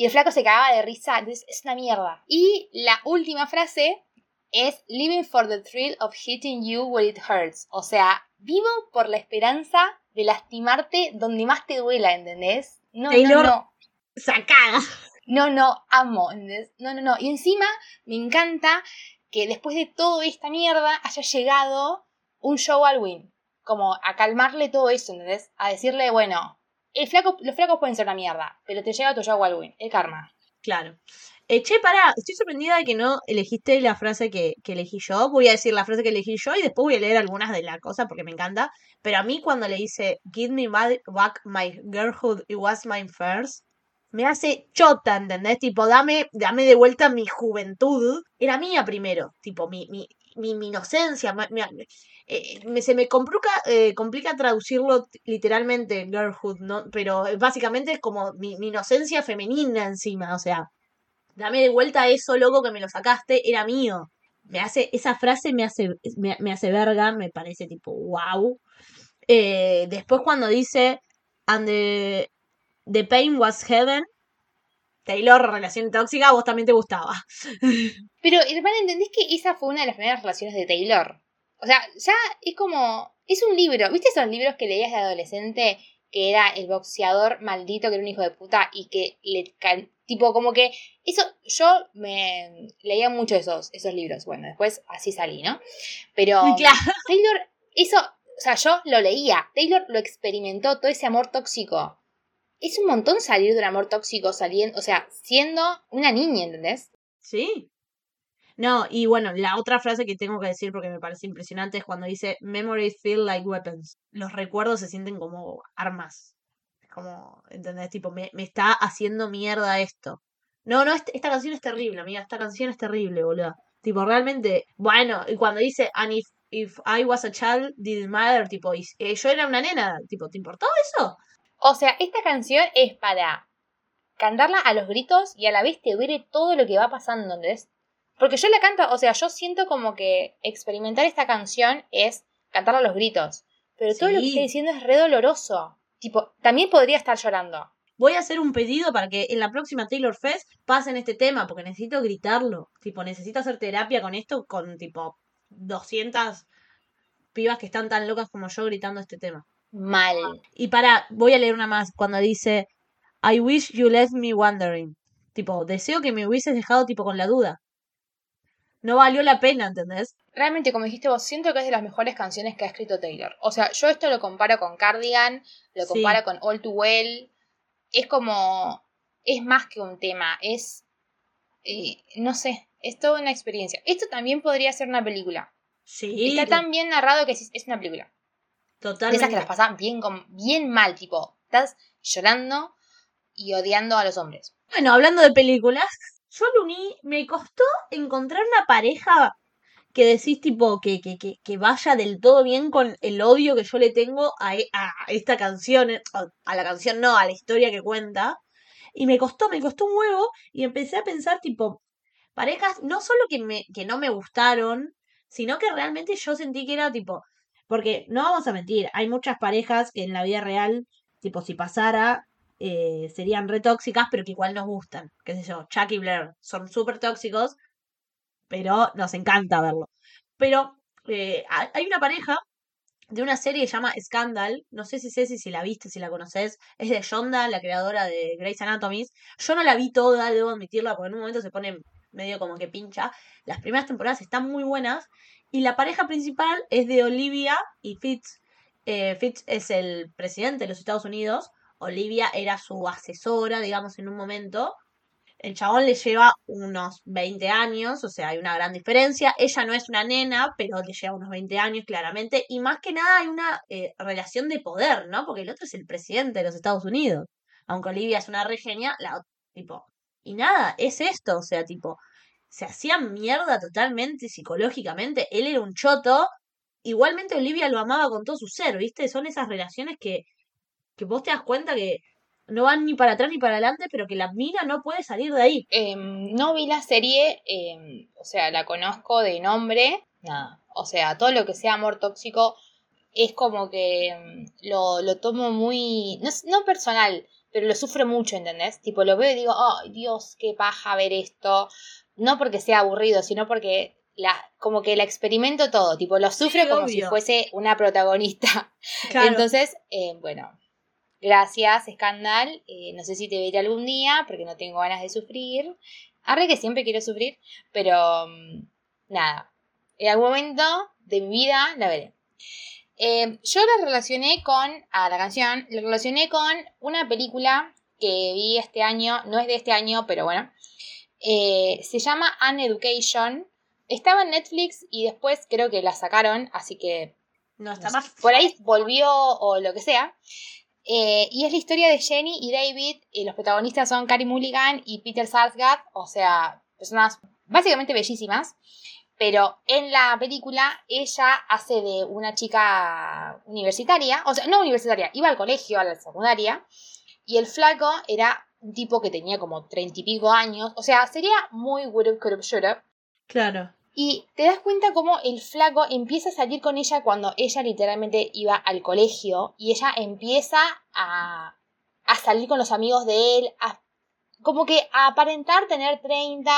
[0.00, 1.18] Y el flaco se cagaba de risa.
[1.18, 2.24] Entonces es una mierda.
[2.26, 4.02] Y la última frase
[4.50, 7.66] es Living for the thrill of hitting you where it hurts.
[7.68, 9.78] O sea, vivo por la esperanza
[10.14, 12.80] de lastimarte donde más te duela, ¿entendés?
[12.92, 13.44] No, Taylor.
[13.44, 13.72] no, no.
[14.16, 14.80] Sacada.
[15.26, 16.72] No, no, amo, ¿entendés?
[16.78, 17.16] No, no, no.
[17.18, 17.66] Y encima
[18.06, 18.82] me encanta
[19.30, 22.06] que después de toda esta mierda haya llegado
[22.38, 23.34] un show Alwyn.
[23.64, 25.52] Como a calmarle todo eso, ¿entendés?
[25.58, 26.58] A decirle, bueno,
[26.94, 29.90] el flaco, los flacos pueden ser una mierda, pero te llega tu show Alwyn, el
[29.90, 30.30] karma.
[30.62, 30.98] Claro.
[31.48, 35.30] Eh, che, pará, estoy sorprendida de que no elegiste la frase que, que elegí yo.
[35.30, 37.62] Voy a decir la frase que elegí yo y después voy a leer algunas de
[37.62, 38.70] la cosa porque me encanta.
[39.02, 43.64] Pero a mí cuando le dice Give me back my girlhood, it was mine first,
[44.12, 45.58] me hace chota, ¿entendés?
[45.58, 48.22] Tipo, dame, dame de vuelta mi juventud.
[48.38, 51.32] Era mía primero, tipo, mi, mi, mi, mi inocencia.
[51.32, 51.46] mi-
[52.30, 56.84] eh, me- se me complica, eh, complica traducirlo literalmente, girlhood, ¿no?
[56.92, 60.68] Pero eh, básicamente es como mi, inocencia femenina encima, o sea,
[61.36, 64.10] dame de vuelta eso, loco, que me lo sacaste, era mío.
[64.44, 68.58] Me hace, esa frase me hace, me, hace verga, me parece tipo, wow.
[69.28, 71.00] Después cuando dice,
[71.46, 72.30] and the,
[72.86, 74.04] the pain was heaven,
[75.04, 77.12] Taylor, relación tóxica, vos también te gustaba.
[78.22, 81.20] Pero, hermana, ¿entendés que esa fue una de las primeras relaciones de Taylor?
[81.62, 83.14] O sea, ya es como.
[83.26, 83.90] Es un libro.
[83.90, 85.78] ¿Viste esos libros que leías de adolescente?
[86.10, 89.54] Que era el boxeador maldito, que era un hijo de puta, y que le.
[90.06, 90.72] Tipo, como que.
[91.04, 91.22] Eso.
[91.44, 92.68] Yo me.
[92.82, 94.24] Leía mucho esos, esos libros.
[94.24, 95.60] Bueno, después así salí, ¿no?
[96.14, 96.42] Pero.
[96.56, 96.76] Claro.
[97.06, 97.48] Taylor.
[97.74, 97.98] Eso.
[97.98, 99.50] O sea, yo lo leía.
[99.54, 101.98] Taylor lo experimentó, todo ese amor tóxico.
[102.58, 104.78] Es un montón salir de un amor tóxico saliendo.
[104.78, 106.90] O sea, siendo una niña, ¿entendés?
[107.20, 107.70] Sí.
[108.64, 111.84] No, y bueno, la otra frase que tengo que decir porque me parece impresionante es
[111.84, 113.96] cuando dice Memories feel like weapons.
[114.12, 116.34] Los recuerdos se sienten como armas.
[116.82, 117.88] Es como, ¿entendés?
[117.90, 120.20] Tipo, me, me está haciendo mierda esto.
[120.64, 122.20] No, no, este- esta canción es terrible, amiga.
[122.20, 123.54] Esta canción es terrible, boludo.
[123.80, 128.46] Tipo, realmente, bueno, y cuando dice, and if, if I was a child, didn't matter,
[128.48, 131.16] tipo, eh, yo era una nena, tipo, ¿te importaba eso?
[131.58, 133.48] O sea, esta canción es para
[134.18, 137.34] cantarla a los gritos y a la vez te duele todo lo que va pasando,
[137.34, 137.68] ¿entendés?
[138.20, 142.80] Porque yo la canto, o sea, yo siento como que experimentar esta canción es cantarla
[142.80, 143.46] a los gritos.
[143.78, 145.78] Pero todo lo que estoy diciendo es re doloroso.
[145.98, 147.72] Tipo, también podría estar llorando.
[147.96, 151.46] Voy a hacer un pedido para que en la próxima Taylor Fest pasen este tema,
[151.46, 152.68] porque necesito gritarlo.
[152.82, 155.16] Tipo, necesito hacer terapia con esto, con tipo
[155.48, 156.44] 200
[157.32, 159.46] pibas que están tan locas como yo gritando este tema.
[159.72, 160.16] Mal.
[160.54, 162.68] Y para, voy a leer una más, cuando dice,
[163.22, 164.94] I wish you left me wondering.
[165.32, 167.62] Tipo, deseo que me hubieses dejado tipo con la duda.
[168.82, 170.14] No valió la pena, ¿entendés?
[170.34, 173.36] Realmente, como dijiste vos, siento que es de las mejores canciones que ha escrito Taylor.
[173.40, 175.42] O sea, yo esto lo comparo con Cardigan,
[175.74, 175.88] lo Sí.
[175.88, 177.30] comparo con All Too Well.
[177.92, 178.82] Es como.
[179.24, 180.84] Es más que un tema, es.
[181.64, 183.82] eh, no sé, es toda una experiencia.
[183.84, 185.52] Esto también podría ser una película.
[185.84, 188.04] Sí, Está tan bien narrado que es una película.
[188.04, 188.10] De
[188.80, 189.16] totalmente.
[189.18, 192.74] esas que las pasan bien, bien mal, tipo, estás llorando
[193.34, 194.54] y odiando a los hombres.
[194.70, 195.84] Bueno, hablando de películas,
[196.30, 199.34] yo lo uní, me costó encontrar una pareja
[199.94, 203.64] que decís tipo que, que, que, que vaya del todo bien con el odio que
[203.64, 207.26] yo le tengo a, e- a esta canción, eh, a a la canción no, a
[207.26, 208.38] la historia que cuenta.
[208.94, 211.82] Y me costó, me costó un huevo y empecé a pensar tipo,
[212.34, 214.94] parejas no solo que, me, que no me gustaron,
[215.28, 217.22] sino que realmente yo sentí que era tipo,
[217.68, 220.86] porque no vamos a mentir, hay muchas parejas que en la vida real,
[221.20, 222.26] tipo si pasara,
[222.60, 225.10] eh, serían re tóxicas, pero que igual nos gustan.
[225.24, 227.56] Qué sé yo, Chuck y Blair son súper tóxicos,
[228.48, 229.88] pero nos encanta verlo.
[230.36, 230.76] Pero
[231.08, 232.38] eh, hay una pareja
[233.08, 235.98] de una serie que se llama Scandal, no sé si Ceci si la viste, si
[235.98, 239.06] la conoces, es de Shonda, la creadora de Grey's Anatomy.
[239.38, 241.78] Yo no la vi toda, debo admitirla, porque en un momento se pone
[242.12, 243.12] medio como que pincha.
[243.44, 245.06] Las primeras temporadas están muy buenas
[245.50, 248.40] y la pareja principal es de Olivia y Fitz.
[248.86, 251.50] Eh, Fitz es el presidente de los Estados Unidos.
[251.80, 254.74] Olivia era su asesora, digamos, en un momento.
[255.38, 259.34] El chabón le lleva unos 20 años, o sea, hay una gran diferencia.
[259.38, 262.44] Ella no es una nena, pero le lleva unos 20 años, claramente.
[262.48, 265.26] Y más que nada hay una eh, relación de poder, ¿no?
[265.26, 267.26] Porque el otro es el presidente de los Estados Unidos.
[267.66, 269.86] Aunque Olivia es una regenia, la ot- tipo.
[270.24, 271.98] Y nada, es esto, o sea, tipo,
[272.48, 275.26] se hacían mierda totalmente psicológicamente.
[275.30, 276.28] Él era un choto.
[276.82, 279.08] Igualmente Olivia lo amaba con todo su ser, ¿viste?
[279.08, 280.24] Son esas relaciones que,
[280.96, 282.02] que vos te das cuenta que
[282.50, 285.32] no van ni para atrás ni para adelante, pero que la mina no puede salir
[285.32, 285.66] de ahí.
[285.70, 290.60] Em, no vi la serie, em, o sea, la conozco de nombre, nada.
[290.74, 292.56] O sea, todo lo que sea amor tóxico
[293.12, 298.36] es como que em, lo, lo tomo muy, no, no personal, pero lo sufro mucho,
[298.36, 298.80] ¿entendés?
[298.80, 301.68] Tipo, lo veo y digo, ay, Dios, qué paja ver esto.
[302.16, 306.68] No porque sea aburrido, sino porque la, como que la experimento todo, tipo, lo sufro
[306.68, 308.72] como si fuese una protagonista.
[309.14, 310.59] Entonces, eh, bueno,
[311.20, 312.62] gracias, Scandal.
[312.66, 315.76] Eh, no sé si te veré algún día porque no tengo ganas de sufrir.
[316.22, 317.38] Arre que siempre quiero sufrir,
[317.72, 318.66] pero mm,
[319.08, 319.52] nada.
[319.98, 320.62] En algún momento
[321.00, 322.14] de mi vida la veré.
[322.96, 328.58] Eh, yo la relacioné con, a la canción, la relacioné con una película que vi
[328.58, 330.50] este año, no es de este año, pero bueno.
[331.20, 333.46] Eh, se llama An Education.
[333.88, 337.16] Estaba en Netflix y después creo que la sacaron, así que
[337.58, 338.20] no está no sé, más.
[338.20, 340.16] por ahí volvió o lo que sea.
[340.92, 342.96] Eh, y es la historia de Jenny y David.
[343.12, 345.78] Y los protagonistas son Carey Mulligan y Peter Sarsgaard.
[345.92, 348.56] O sea, personas básicamente bellísimas.
[349.16, 354.24] Pero en la película ella hace de una chica universitaria.
[354.26, 356.66] O sea, no universitaria, iba al colegio, a la secundaria.
[357.24, 360.72] Y el flaco era un tipo que tenía como treinta y pico años.
[360.74, 362.82] O sea, sería muy should up.
[363.28, 363.72] Claro.
[364.02, 368.30] Y te das cuenta cómo el flaco empieza a salir con ella cuando ella literalmente
[368.32, 370.58] iba al colegio y ella empieza
[370.94, 371.54] a,
[372.04, 373.82] a salir con los amigos de él, a-
[374.42, 376.50] como que a aparentar tener 30.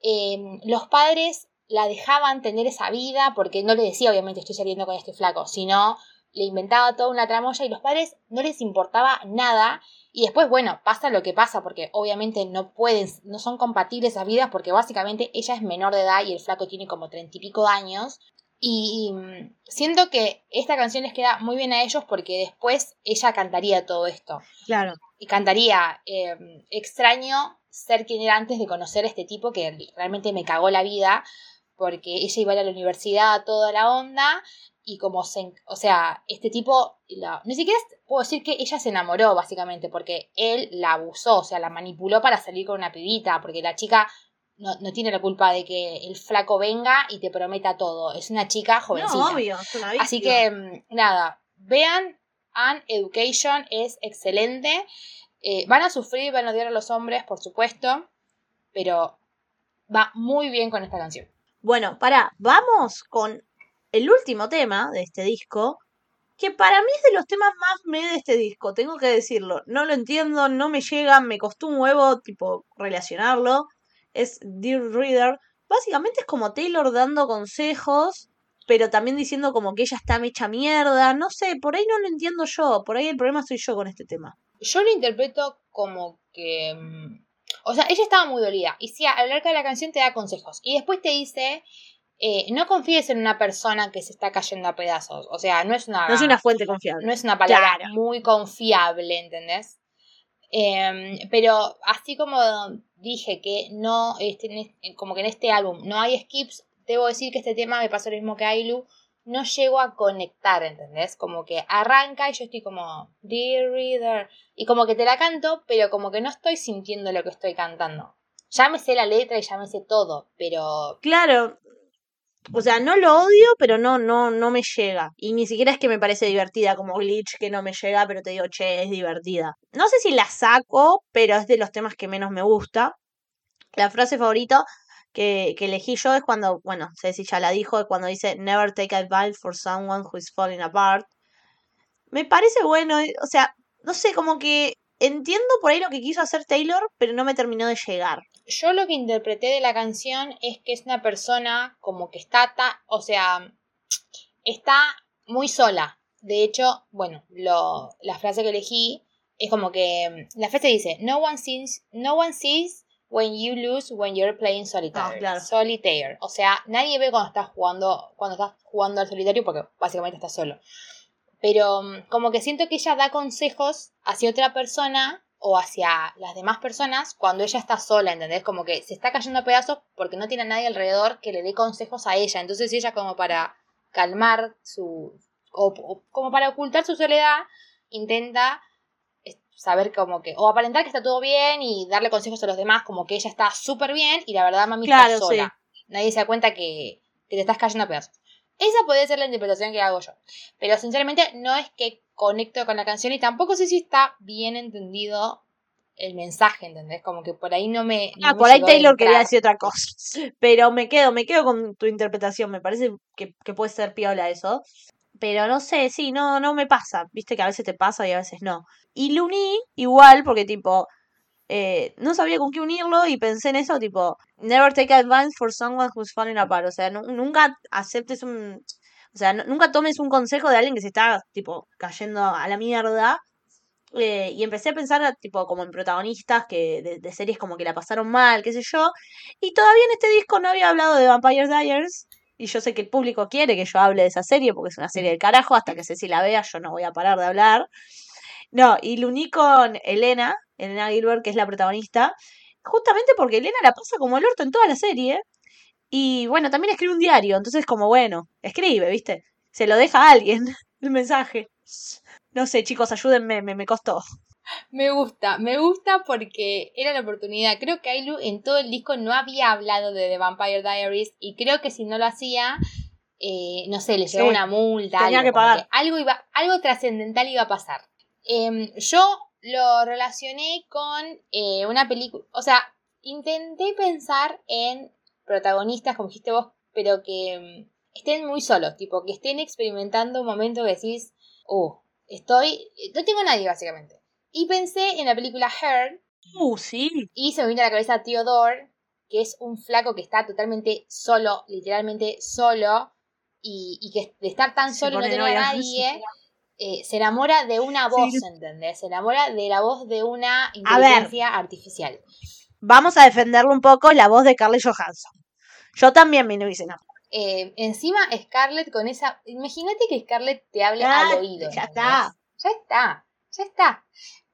[0.00, 4.84] eh, los padres la dejaban tener esa vida porque no le decía obviamente estoy saliendo
[4.84, 5.98] con este flaco, sino
[6.32, 9.80] le inventaba toda una tramoya y los padres no les importaba nada
[10.12, 14.26] y después, bueno, pasa lo que pasa, porque obviamente no pueden, no son compatibles esas
[14.26, 17.40] vidas, porque básicamente ella es menor de edad y el flaco tiene como treinta y
[17.40, 18.20] pico de años.
[18.60, 23.32] Y, mm, siento que esta canción les queda muy bien a ellos porque después ella
[23.32, 24.40] cantaría todo esto.
[24.66, 24.94] Claro.
[25.18, 26.36] Y cantaría eh,
[26.70, 30.82] extraño ser quien era antes de conocer a este tipo que realmente me cagó la
[30.82, 31.24] vida
[31.74, 34.42] porque ella iba a ir a la universidad, toda la onda,
[34.84, 38.88] y como se, o sea, este tipo, la- ni siquiera puedo decir que ella se
[38.88, 43.40] enamoró básicamente, porque él la abusó, o sea, la manipuló para salir con una pibita,
[43.40, 44.10] porque la chica
[44.56, 48.30] no, no tiene la culpa de que el flaco venga y te prometa todo, es
[48.30, 49.18] una chica jovencita.
[49.18, 49.56] No, obvio.
[50.00, 52.18] Así que, mm, nada, vean
[52.52, 54.86] An Education, es excelente.
[55.40, 58.08] Eh, van a sufrir, van a odiar a los hombres, por supuesto,
[58.72, 59.18] pero
[59.94, 61.26] va muy bien con esta canción.
[61.62, 63.42] Bueno, pará, vamos con
[63.92, 65.78] el último tema de este disco,
[66.36, 69.62] que para mí es de los temas más me de este disco, tengo que decirlo.
[69.66, 73.66] No lo entiendo, no me llega, me costó un huevo, tipo, relacionarlo.
[74.14, 75.38] Es Dear Reader.
[75.68, 78.28] Básicamente es como Taylor dando consejos,
[78.66, 81.14] pero también diciendo como que ella está mecha mierda.
[81.14, 83.86] No sé, por ahí no lo entiendo yo, por ahí el problema soy yo con
[83.86, 84.36] este tema.
[84.60, 86.74] Yo lo interpreto como que...
[86.74, 87.24] mm,
[87.64, 88.76] O sea, ella estaba muy dolida.
[88.78, 90.60] Y sí, a lo largo de la canción te da consejos.
[90.62, 91.62] Y después te dice...
[92.24, 95.26] eh, no confíes en una persona que se está cayendo a pedazos.
[95.30, 96.06] O sea, no es una...
[96.08, 97.04] No es una fuente confiable.
[97.04, 97.94] no es una palabra Claro.
[97.94, 99.80] muy confiable, ¿entendés?
[100.50, 102.38] Em, pero así como
[102.96, 107.06] dije que no, este, en este- como que en este álbum no hay skips, debo
[107.06, 108.86] decir que este tema me pasó lo mismo que Ailu,
[109.24, 111.16] no llego a conectar, ¿entendés?
[111.16, 115.62] Como que arranca y yo estoy como, Dear Reader, y como que te la canto,
[115.66, 118.14] pero como que no estoy sintiendo lo que estoy cantando.
[118.50, 121.58] Ya me sé la letra y ya me sé todo, pero Claro.
[122.52, 125.10] O sea, no lo odio, pero no, no, no me llega.
[125.16, 128.20] Y ni siquiera es que me parece divertida como Glitch, que no me llega, pero
[128.22, 129.54] te digo, che, es divertida.
[129.72, 132.96] No sé si la saco, pero es de los temas que menos me gusta.
[133.74, 134.64] La frase favorita
[135.12, 138.72] que, que elegí yo es cuando, bueno, Ceci ya la dijo, es cuando dice Never
[138.72, 141.06] take advice for someone who is falling apart.
[142.10, 146.00] Me parece bueno, eh, o sea, no sé, como que entiendo por ahí lo que
[146.00, 148.20] quiso hacer Taylor, pero no me terminó de llegar.
[148.60, 152.54] Yo lo que interpreté de la canción es que es una persona como que está,
[152.56, 153.52] ta- o sea,
[154.44, 154.78] está
[155.26, 155.98] muy sola.
[156.20, 159.02] De hecho, bueno, lo, la frase que elegí
[159.38, 163.92] es como que la frase dice, no one sees, no one sees when you lose
[163.92, 165.16] when you're playing solitaire.
[165.16, 165.40] Ah, claro.
[165.40, 166.16] Solitaire.
[166.20, 170.34] O sea, nadie ve cuando estás jugando, cuando estás jugando al solitario porque básicamente estás
[170.34, 170.58] solo.
[171.40, 176.58] Pero como que siento que ella da consejos hacia otra persona o hacia las demás
[176.58, 178.44] personas cuando ella está sola, ¿entendés?
[178.44, 181.42] Como que se está cayendo a pedazos porque no tiene a nadie alrededor que le
[181.42, 182.40] dé consejos a ella.
[182.40, 183.56] Entonces ella como para
[183.90, 185.18] calmar su...
[185.52, 187.38] o, o como para ocultar su soledad,
[187.90, 188.62] intenta
[189.24, 190.34] eh, saber como que...
[190.36, 193.28] o aparentar que está todo bien y darle consejos a los demás como que ella
[193.28, 195.58] está súper bien y la verdad mami Claro, está sola.
[195.88, 198.14] Nadie se da cuenta que, que te estás cayendo a pedazos.
[198.58, 200.12] Esa puede ser la interpretación que hago yo.
[200.60, 204.54] Pero sinceramente no es que conecto con la canción y tampoco sé si está bien
[204.56, 205.42] entendido
[205.96, 207.02] el mensaje, ¿entendés?
[207.02, 208.12] Como que por ahí no me...
[208.20, 209.74] no Ah, me por ahí Taylor quería decir otra cosa.
[210.38, 212.48] Pero me quedo, me quedo con tu interpretación.
[212.50, 214.62] Me parece que, que puede ser piola eso.
[215.18, 217.06] Pero no sé, sí, no, no me pasa.
[217.12, 218.64] Viste que a veces te pasa y a veces no.
[218.94, 220.86] Y lo uní igual porque tipo,
[221.48, 225.52] eh, no sabía con qué unirlo y pensé en eso, tipo, never take advice for
[225.52, 226.66] someone who's falling apart.
[226.66, 228.60] O sea, nu- nunca aceptes un,
[229.14, 232.48] o sea, nu- nunca tomes un consejo de alguien que se está, tipo, cayendo a
[232.48, 233.18] la mierda.
[233.94, 237.64] Eh, y empecé a pensar, tipo, como en protagonistas que de, de series como que
[237.64, 238.90] la pasaron mal, qué sé yo.
[239.40, 242.06] Y todavía en este disco no había hablado de Vampire Diaries.
[242.38, 244.78] Y yo sé que el público quiere que yo hable de esa serie porque es
[244.78, 245.54] una serie del carajo.
[245.54, 247.66] Hasta que Ceci la vea, yo no voy a parar de hablar.
[248.50, 252.14] No, y lo uní con Elena, Elena Gilbert, que es la protagonista.
[252.64, 255.20] Justamente porque Elena la pasa como el orto en toda la serie.
[255.94, 257.36] Y bueno, también escribe un diario.
[257.36, 259.24] Entonces, como bueno, escribe, ¿viste?
[259.50, 260.46] Se lo deja a alguien
[260.80, 261.48] el mensaje.
[262.30, 264.02] No sé, chicos, ayúdenme, me, me costó.
[264.70, 267.58] Me gusta, me gusta porque era la oportunidad.
[267.60, 271.36] Creo que Ailu en todo el disco no había hablado de The Vampire Diaries y
[271.36, 272.56] creo que si no lo hacía,
[273.20, 274.98] eh, no sé, le Sí, una multa.
[274.98, 275.68] tenía algo, que pagar.
[275.70, 277.82] algo, iba, algo trascendental iba a pasar.
[278.24, 279.04] Em, yo
[279.42, 282.62] lo relacioné con eh, una película, o sea,
[283.02, 284.90] intenté pensar en
[285.32, 290.26] protagonistas, como dijiste vos, pero que em, estén muy solos, tipo, que estén experimentando un
[290.26, 291.12] momento que decís,
[291.46, 294.00] oh, estoy, no tengo a nadie básicamente.
[294.30, 296.00] Y pensé en la película Her,
[296.38, 296.88] Uh, sí.
[297.14, 298.70] y se me vino a la cabeza Theodore,
[299.08, 302.92] que es un flaco que está totalmente solo, literalmente solo,
[303.42, 306.00] y, y que de estar tan solo y no tener a nadie,
[306.58, 307.96] eh, se enamora de una Sí.
[307.96, 308.78] voz, ¿entendés?
[308.80, 311.98] Se enamora de la voz de una inteligencia artificial.
[312.60, 315.12] Vamos a defenderlo un poco, la voz de Carly Johansson.
[315.74, 316.76] Yo también me hice no.
[317.10, 319.20] Eh, encima Scarlett con esa...
[319.26, 321.50] Imagínate que Scarlett te hable Ah, al oído.
[321.50, 322.16] ya está.
[322.38, 323.84] Ya está, ya está.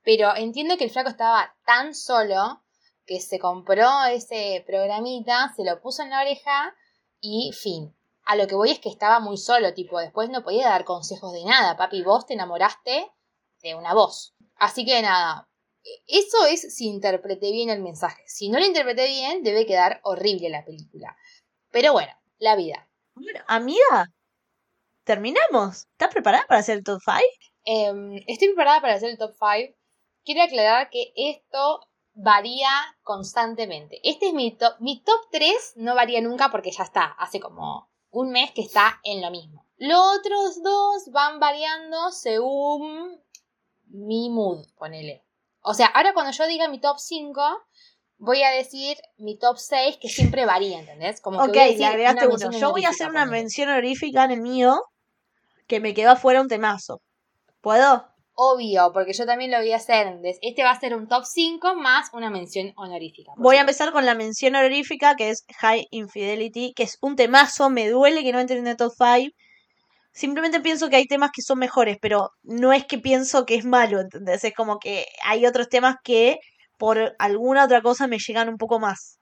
[0.03, 2.62] Pero entiendo que el flaco estaba tan solo
[3.05, 6.74] que se compró ese programita, se lo puso en la oreja
[7.20, 7.95] y fin.
[8.24, 11.32] A lo que voy es que estaba muy solo, tipo, después no podía dar consejos
[11.32, 11.76] de nada.
[11.76, 13.11] Papi, vos te enamoraste
[13.62, 14.34] de una voz.
[14.57, 15.49] Así que nada,
[16.07, 18.22] eso es si interpreté bien el mensaje.
[18.26, 21.16] Si no lo interpreté bien, debe quedar horrible la película.
[21.81, 22.89] Pero bueno, la vida.
[23.14, 24.11] Bueno, amiga,
[25.05, 25.87] terminamos.
[25.93, 27.20] ¿Estás preparada para hacer el top 5?
[27.66, 29.76] Em, estoy preparada para hacer el top 5.
[30.24, 32.68] Quiero aclarar que esto varía
[33.05, 34.01] constantemente.
[34.03, 34.74] Este es mi top.
[34.81, 37.05] Mi top 3 no varía nunca porque ya está.
[37.16, 39.64] Hace como un mes que está en lo mismo.
[39.76, 43.22] Los otros dos van variando según
[43.85, 45.24] mi mood, ponele.
[45.61, 47.41] O sea, ahora cuando yo diga mi top 5,
[48.19, 51.21] voy a decir mi top 6 que siempre varía, ¿entendés?
[51.21, 52.39] Como que Ok, voy a decir le agregaste una uno.
[52.39, 54.81] mención Yo voy a hacer una mención honorífica en el mío
[55.66, 57.01] que me quedó afuera un temazo.
[57.61, 58.07] ¿Puedo?
[58.35, 60.16] Obvio, porque yo también lo voy a hacer.
[60.23, 63.33] Este va a ser un top 5 más una mención honorífica.
[63.37, 67.69] Voy a empezar con la mención honorífica que es High Infidelity, que es un temazo,
[67.69, 69.35] me duele que no entre en el top 5.
[70.12, 73.64] Simplemente pienso que hay temas que son mejores, pero no es que pienso que es
[73.64, 74.43] malo, ¿entendés?
[74.43, 76.39] Es como que hay otros temas que
[76.79, 79.18] por alguna otra cosa me llegan un poco más.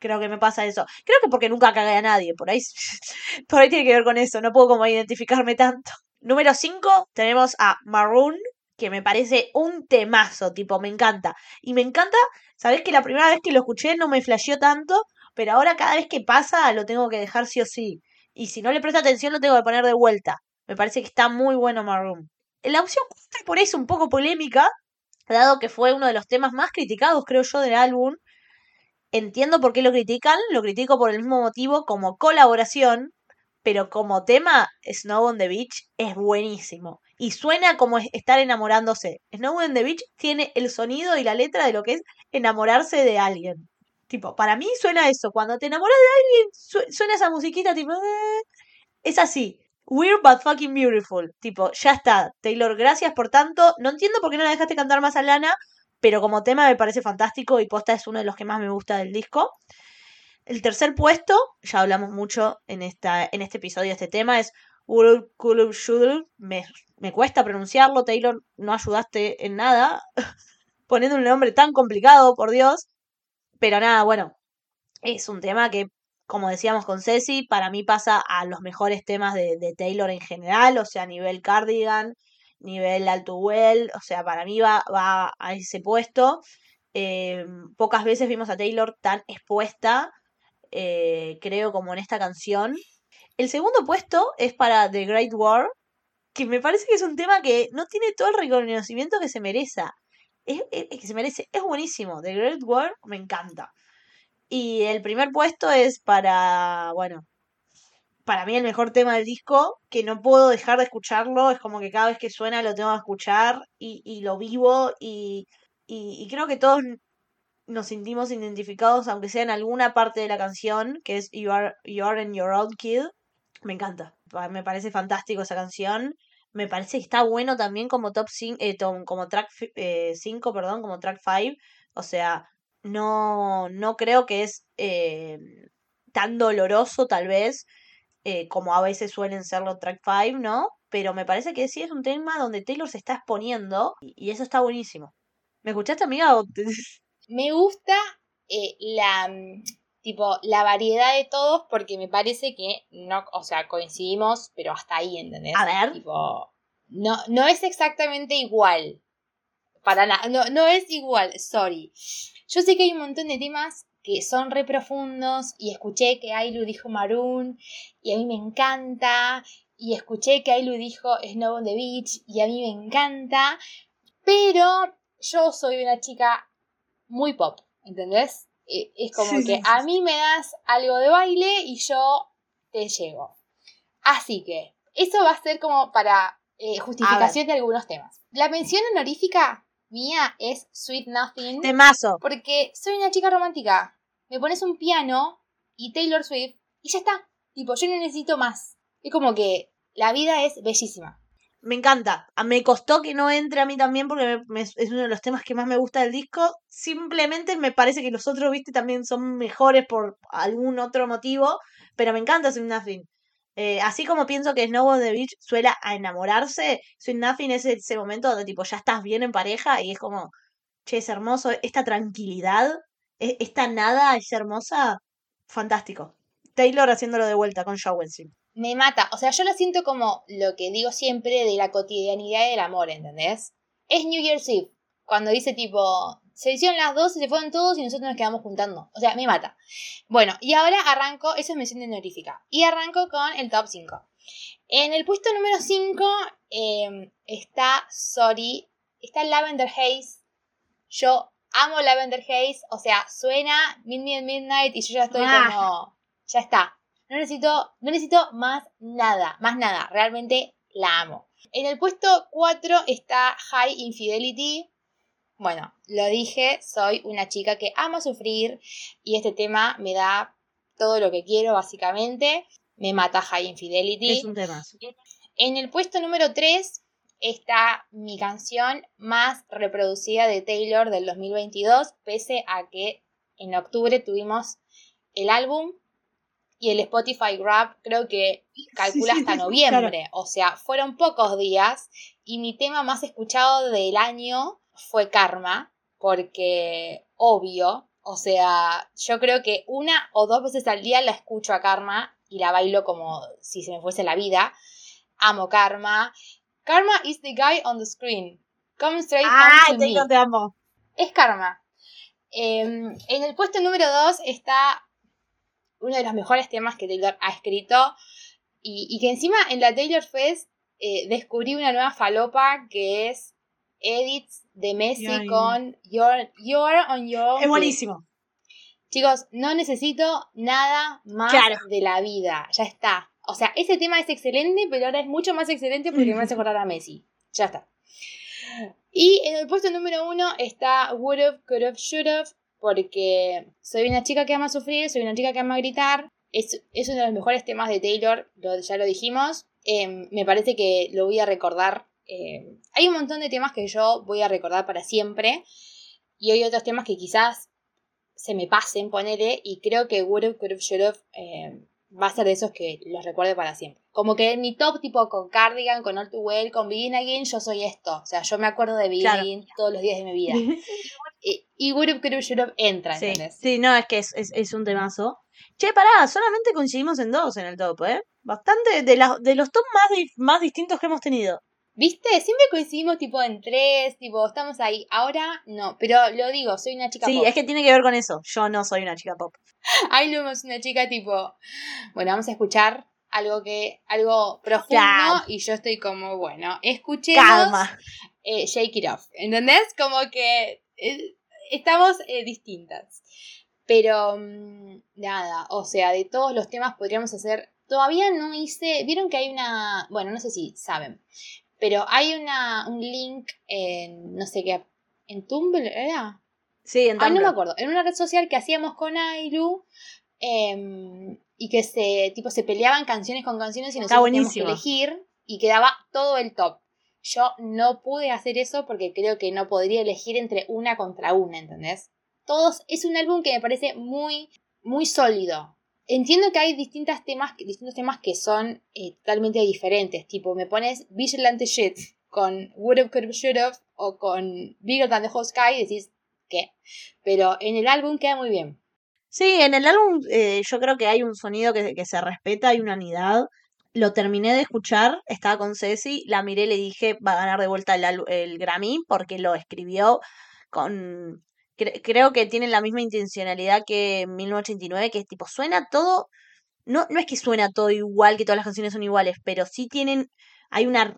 [0.00, 0.86] Creo que me pasa eso.
[1.04, 2.60] Creo que porque nunca cagué a nadie, por ahí,
[3.48, 5.92] por ahí tiene que ver con eso, no puedo como identificarme tanto.
[6.20, 8.36] Número 5 tenemos a Maroon,
[8.76, 11.36] que me parece un temazo, tipo, me encanta.
[11.60, 12.16] Y me encanta,
[12.56, 15.02] sabes que la primera vez que lo escuché no me flasheó tanto,
[15.34, 18.02] pero ahora cada vez que pasa lo tengo que dejar sí o sí.
[18.32, 20.38] Y si no le presto atención lo tengo que poner de vuelta.
[20.66, 22.30] Me parece que está muy bueno Maroon.
[22.62, 24.68] La opción 4 por ahí es un poco polémica,
[25.38, 28.16] dado que fue uno de los temas más criticados, creo yo, del álbum.
[29.12, 33.12] Entiendo por qué lo critican, lo critico por el mismo motivo como colaboración,
[33.62, 37.00] pero como tema, Snow on the Beach es buenísimo.
[37.18, 39.20] Y suena como es- estar enamorándose.
[39.34, 42.02] Snow on the Beach tiene el sonido y la letra de lo que es
[42.32, 43.68] enamorarse de alguien.
[44.08, 45.30] Tipo, para mí suena eso.
[45.32, 47.92] Cuando te enamoras de alguien, su- suena esa musiquita tipo...
[47.92, 48.42] "Eh".
[49.02, 49.60] Es así.
[49.90, 51.34] Weird but fucking beautiful.
[51.40, 52.32] Tipo, ya está.
[52.40, 53.74] Taylor, gracias por tanto.
[53.78, 55.52] No entiendo por qué no la dejaste cantar más a Lana,
[55.98, 58.70] pero como tema me parece fantástico y posta es uno de los que más me
[58.70, 59.50] gusta del disco.
[60.44, 64.52] El tercer puesto, ya hablamos mucho en, esta, en este episodio este tema, es
[64.86, 66.28] Ulul Kulul Shudul.
[66.38, 66.64] Me,
[66.98, 70.02] me cuesta pronunciarlo, Taylor, no ayudaste en nada.
[70.86, 72.88] Poniendo un nombre tan complicado, por Dios.
[73.58, 74.36] Pero nada, bueno,
[75.02, 75.86] es un tema que,
[76.30, 80.20] como decíamos con Ceci, para mí pasa a los mejores temas de, de Taylor en
[80.20, 82.14] general, o sea, nivel Cardigan,
[82.60, 86.40] nivel Alto Well, o sea, para mí va, va a ese puesto.
[86.94, 87.44] Eh,
[87.76, 90.10] pocas veces vimos a Taylor tan expuesta,
[90.72, 92.76] eh, creo, como en esta canción.
[93.36, 95.68] El segundo puesto es para The Great War,
[96.34, 99.40] que me parece que es un tema que no tiene todo el reconocimiento que se
[99.40, 99.84] merece.
[100.46, 100.62] Es-
[101.00, 102.20] que se merece, es buenísimo.
[102.22, 103.70] The Great War me encanta.
[104.50, 107.24] Y el primer puesto es para, bueno,
[108.24, 111.80] para mí el mejor tema del disco, que no puedo dejar de escucharlo, es como
[111.80, 115.46] que cada vez que suena lo tengo que escuchar y, y lo vivo y,
[115.86, 116.82] y, creo que todos
[117.66, 121.74] nos sentimos identificados, aunque sea en alguna parte de la canción, que es You Are,
[121.84, 123.02] you are in Your Own Kid.
[123.62, 124.16] Me encanta,
[124.50, 126.14] me parece fantástico esa canción.
[126.52, 128.58] Me parece que está bueno también como top 5,
[129.06, 129.48] como track
[130.14, 131.56] 5, perdón, como track 5.
[131.94, 132.48] O sea,
[132.82, 135.38] no, no creo que es eh,
[136.12, 137.66] tan doloroso tal vez
[138.24, 140.68] eh, como a veces suelen ser los track 5, ¿no?
[140.90, 144.42] Pero me parece que sí es un tema donde Taylor se está exponiendo y, eso
[144.42, 145.14] está buenísimo.
[145.62, 146.34] ¿Me escuchaste, amiga?
[147.28, 147.94] Me gusta
[148.48, 149.62] eh, la mm,
[150.02, 154.96] tipo la variedad de todos porque me parece que no, o sea, coincidimos, pero hasta
[154.96, 155.54] ahí, ¿entendés?
[155.56, 155.92] A ver.
[155.92, 156.52] Tipo,
[156.88, 159.00] no, no es exactamente igual.
[159.82, 161.92] Para nada, no, no es igual, sorry.
[162.48, 166.32] Yo sé que hay un montón de temas que son re profundos y escuché que
[166.32, 167.58] Ailu dijo Maroon
[168.02, 169.44] y a mí me encanta
[169.76, 173.58] y escuché que Ailu dijo Snow on the Beach y a mí me encanta,
[174.24, 174.66] pero
[175.20, 176.50] yo soy una chica
[177.08, 178.48] muy pop, ¿entendés?
[178.66, 182.28] E- Es como Sí, que a mí me das algo de baile y yo
[182.70, 183.36] te llego.
[184.02, 188.20] Así que eso va a ser como para eh, justificación de algunos temas.
[188.32, 191.60] La mención honorífica mía es Sweet Nothing.
[191.60, 192.18] Temazo.
[192.20, 193.96] Porque soy una chica romántica.
[194.28, 195.40] Me pones un piano
[195.76, 197.28] y Taylor Swift y ya está.
[197.52, 198.76] Tipo, yo no necesito más.
[199.02, 201.18] Es como que la vida es bellísima.
[201.62, 202.28] Me encanta.
[202.36, 205.08] Ah, Me costó que no entre a mí también porque me- me- es uno de
[205.08, 206.40] los temas que más me gusta del disco.
[206.68, 211.58] Simplemente me parece que los otros, viste, también son mejores por algún otro motivo.
[211.96, 213.02] Pero me encanta Sweet Nothing.
[213.62, 217.66] Eh, así como pienso que Snow on the Beach suele a enamorarse, Sweet Nothing es
[217.66, 220.30] ese momento donde tipo ya estás bien en pareja y es como,
[220.86, 222.70] che, es hermoso, esta tranquilidad,
[223.18, 224.98] e- esta nada es hermosa,
[225.46, 226.14] fantástico.
[226.54, 228.34] Taylor haciéndolo de vuelta con Shawn Wensin.
[228.54, 229.10] Me mata.
[229.12, 232.88] O sea, yo lo siento como lo que digo siempre de la cotidianidad del amor,
[232.88, 233.52] ¿entendés?
[233.88, 234.70] Es New Year's Eve.
[235.04, 238.90] Cuando dice tipo, se hicieron las dos se fueron todos y nosotros nos quedamos juntando.
[238.94, 239.56] O sea, me mata.
[240.08, 242.44] Bueno, y ahora arranco, eso es mención honorífica.
[242.50, 244.02] Y arranco con el top 5.
[244.68, 246.04] En el puesto número 5
[247.26, 248.68] está Sorry,
[249.00, 250.20] está Lavender Haze.
[250.88, 255.50] Yo amo Lavender Haze, o sea, suena at Midnight y yo ya estoy Ah.
[255.52, 256.76] como, ya está.
[257.08, 259.88] No necesito, no necesito más nada, más nada.
[259.92, 261.28] Realmente la amo.
[261.52, 264.70] En el puesto 4 está High Infidelity.
[265.40, 268.60] Bueno, lo dije, soy una chica que ama sufrir
[269.02, 270.36] y este tema me da
[270.76, 272.46] todo lo que quiero, básicamente.
[272.76, 274.18] Me mata High Infidelity.
[274.18, 274.62] Es un tema.
[275.36, 276.82] En el puesto número 3
[277.20, 283.02] está mi canción más reproducida de Taylor del 2022, pese a que
[283.38, 284.58] en octubre tuvimos
[285.14, 285.72] el álbum
[286.58, 290.10] y el Spotify Grab, creo que calcula sí, hasta sí, noviembre.
[290.12, 291.88] O sea, fueron pocos días
[292.24, 299.42] y mi tema más escuchado del año fue Karma, porque obvio, o sea, yo creo
[299.42, 303.22] que una o dos veces al día la escucho a Karma y la bailo como
[303.40, 304.52] si se me fuese la vida.
[305.18, 306.14] Amo Karma.
[306.64, 308.42] Karma is the guy on the screen.
[308.78, 309.78] Come straight ¡Ay, to me.
[309.86, 310.56] Taylor, te amo!
[310.96, 311.62] Es Karma.
[312.30, 314.82] Eh, en el puesto número 2 está
[315.80, 317.94] uno de los mejores temas que Taylor ha escrito.
[318.62, 323.34] Y, y que encima en la Taylor Fest eh, descubrí una nueva falopa que es
[323.80, 325.26] edits de Messi Ay.
[325.26, 327.42] con You're, You're on Your Own.
[327.42, 328.06] Es buenísimo.
[328.90, 331.56] Chicos, no necesito nada más Claro.
[331.68, 332.48] de la vida.
[332.52, 333.10] Ya está.
[333.26, 336.34] O sea, ese tema es excelente, pero ahora es mucho más excelente porque me hace
[336.34, 337.04] acordar a Messi.
[337.32, 337.68] Ya está.
[338.90, 342.24] Y en el puesto número uno está Would've, Could've, Should've,
[342.58, 346.08] porque soy una chica que ama sufrir, soy una chica que ama gritar.
[346.32, 349.46] Es, es uno de los mejores temas de Taylor, lo- ya lo dijimos.
[349.64, 351.86] Em, me parece que lo voy a recordar.
[352.10, 355.44] Em, hay un montón de temas que yo voy a recordar para siempre.
[356.18, 357.48] Y hay otros temas que quizás
[358.14, 362.50] se me pasen, ponele, y creo que Could've, Should've eh, va a ser de esos
[362.52, 363.82] que los recuerde para siempre.
[363.90, 367.24] Como que en mi top, tipo con Cardigan, con All Too Well, con Begin Again,
[367.24, 368.00] yo soy esto.
[368.02, 369.02] O sea, yo me acuerdo de Begin
[369.42, 369.46] Claro.
[369.56, 370.34] Todos los días de mi vida.
[371.22, 373.38] y, y Would've, Could've, Should've entra, Sí, ¿entendés?
[373.38, 375.16] sí, no, es que es, es, es un temazo.
[375.58, 378.02] Che, pará, solamente coincidimos en dos en el top, ¿eh?
[378.22, 381.40] Bastante de, la- de los top más, más distintos que hemos tenido.
[381.80, 382.10] ¿Viste?
[382.20, 384.86] Siempre coincidimos tipo en tres, tipo, estamos ahí.
[384.90, 387.26] Ahora no, pero lo digo, soy una chica Sí, pop.
[387.26, 388.20] es que tiene que ver con eso.
[388.22, 389.34] Yo no soy una chica pop.
[389.90, 391.34] Ahí lo vemos una chica tipo,
[391.94, 397.78] bueno, vamos a escuchar algo que, algo profundo y yo estoy como, bueno, escuchemos Calma.
[398.24, 399.62] eh, Shake It Off, ¿entendés?
[399.78, 401.16] Como que eh,
[401.50, 403.02] estamos eh, distintas.
[403.64, 409.08] Pero mm, nada, o sea, de todos los temas podríamos hacer, todavía no hice, vieron
[409.08, 411.00] que hay una, bueno, no sé si saben,
[411.60, 414.64] pero hay una, un link en, no sé qué,
[415.06, 416.22] en Tumblr, ¿era?
[416.64, 417.26] Sí, en Ay, no me Tumblr.
[417.26, 417.54] acuerdo.
[417.58, 419.64] En una red social que hacíamos con Ailu.
[420.18, 425.06] em, y que se, tipo, se peleaban canciones con canciones y nosotros teníamos que elegir.
[425.24, 426.58] Y quedaba todo el top.
[427.02, 431.38] Yo no pude hacer eso porque creo que no podría elegir entre una contra una,
[431.38, 431.90] ¿entendés?
[432.26, 434.28] Todos, es un álbum que me parece muy,
[434.62, 435.56] muy sólido.
[435.92, 440.06] Entiendo que hay distintas temas, distintos temas que son eh, totalmente diferentes.
[440.06, 441.76] Tipo, me pones Vigilante Shit
[442.08, 445.90] con Would've, Could've, Should've o con Bigger Than the Whole Sky y decís,
[446.28, 446.52] ¿qué?
[447.02, 448.60] Pero en el álbum queda muy bien.
[449.08, 452.50] Sí, en el álbum eh, yo creo que hay un sonido que, que se respeta,
[452.50, 453.24] hay una unidad.
[453.72, 457.48] lo terminé de escuchar, estaba con Ceci, la miré le dije, va a ganar de
[457.48, 459.98] vuelta el, el Grammy porque lo escribió
[460.50, 461.24] con...
[461.60, 466.08] cre- creo que tiene la misma intencionalidad que 1989, que es tipo, suena todo...
[466.66, 469.68] No, no es que suena todo igual, que todas las canciones son iguales, pero sí
[469.68, 470.10] tienen...
[470.50, 470.96] Hay una...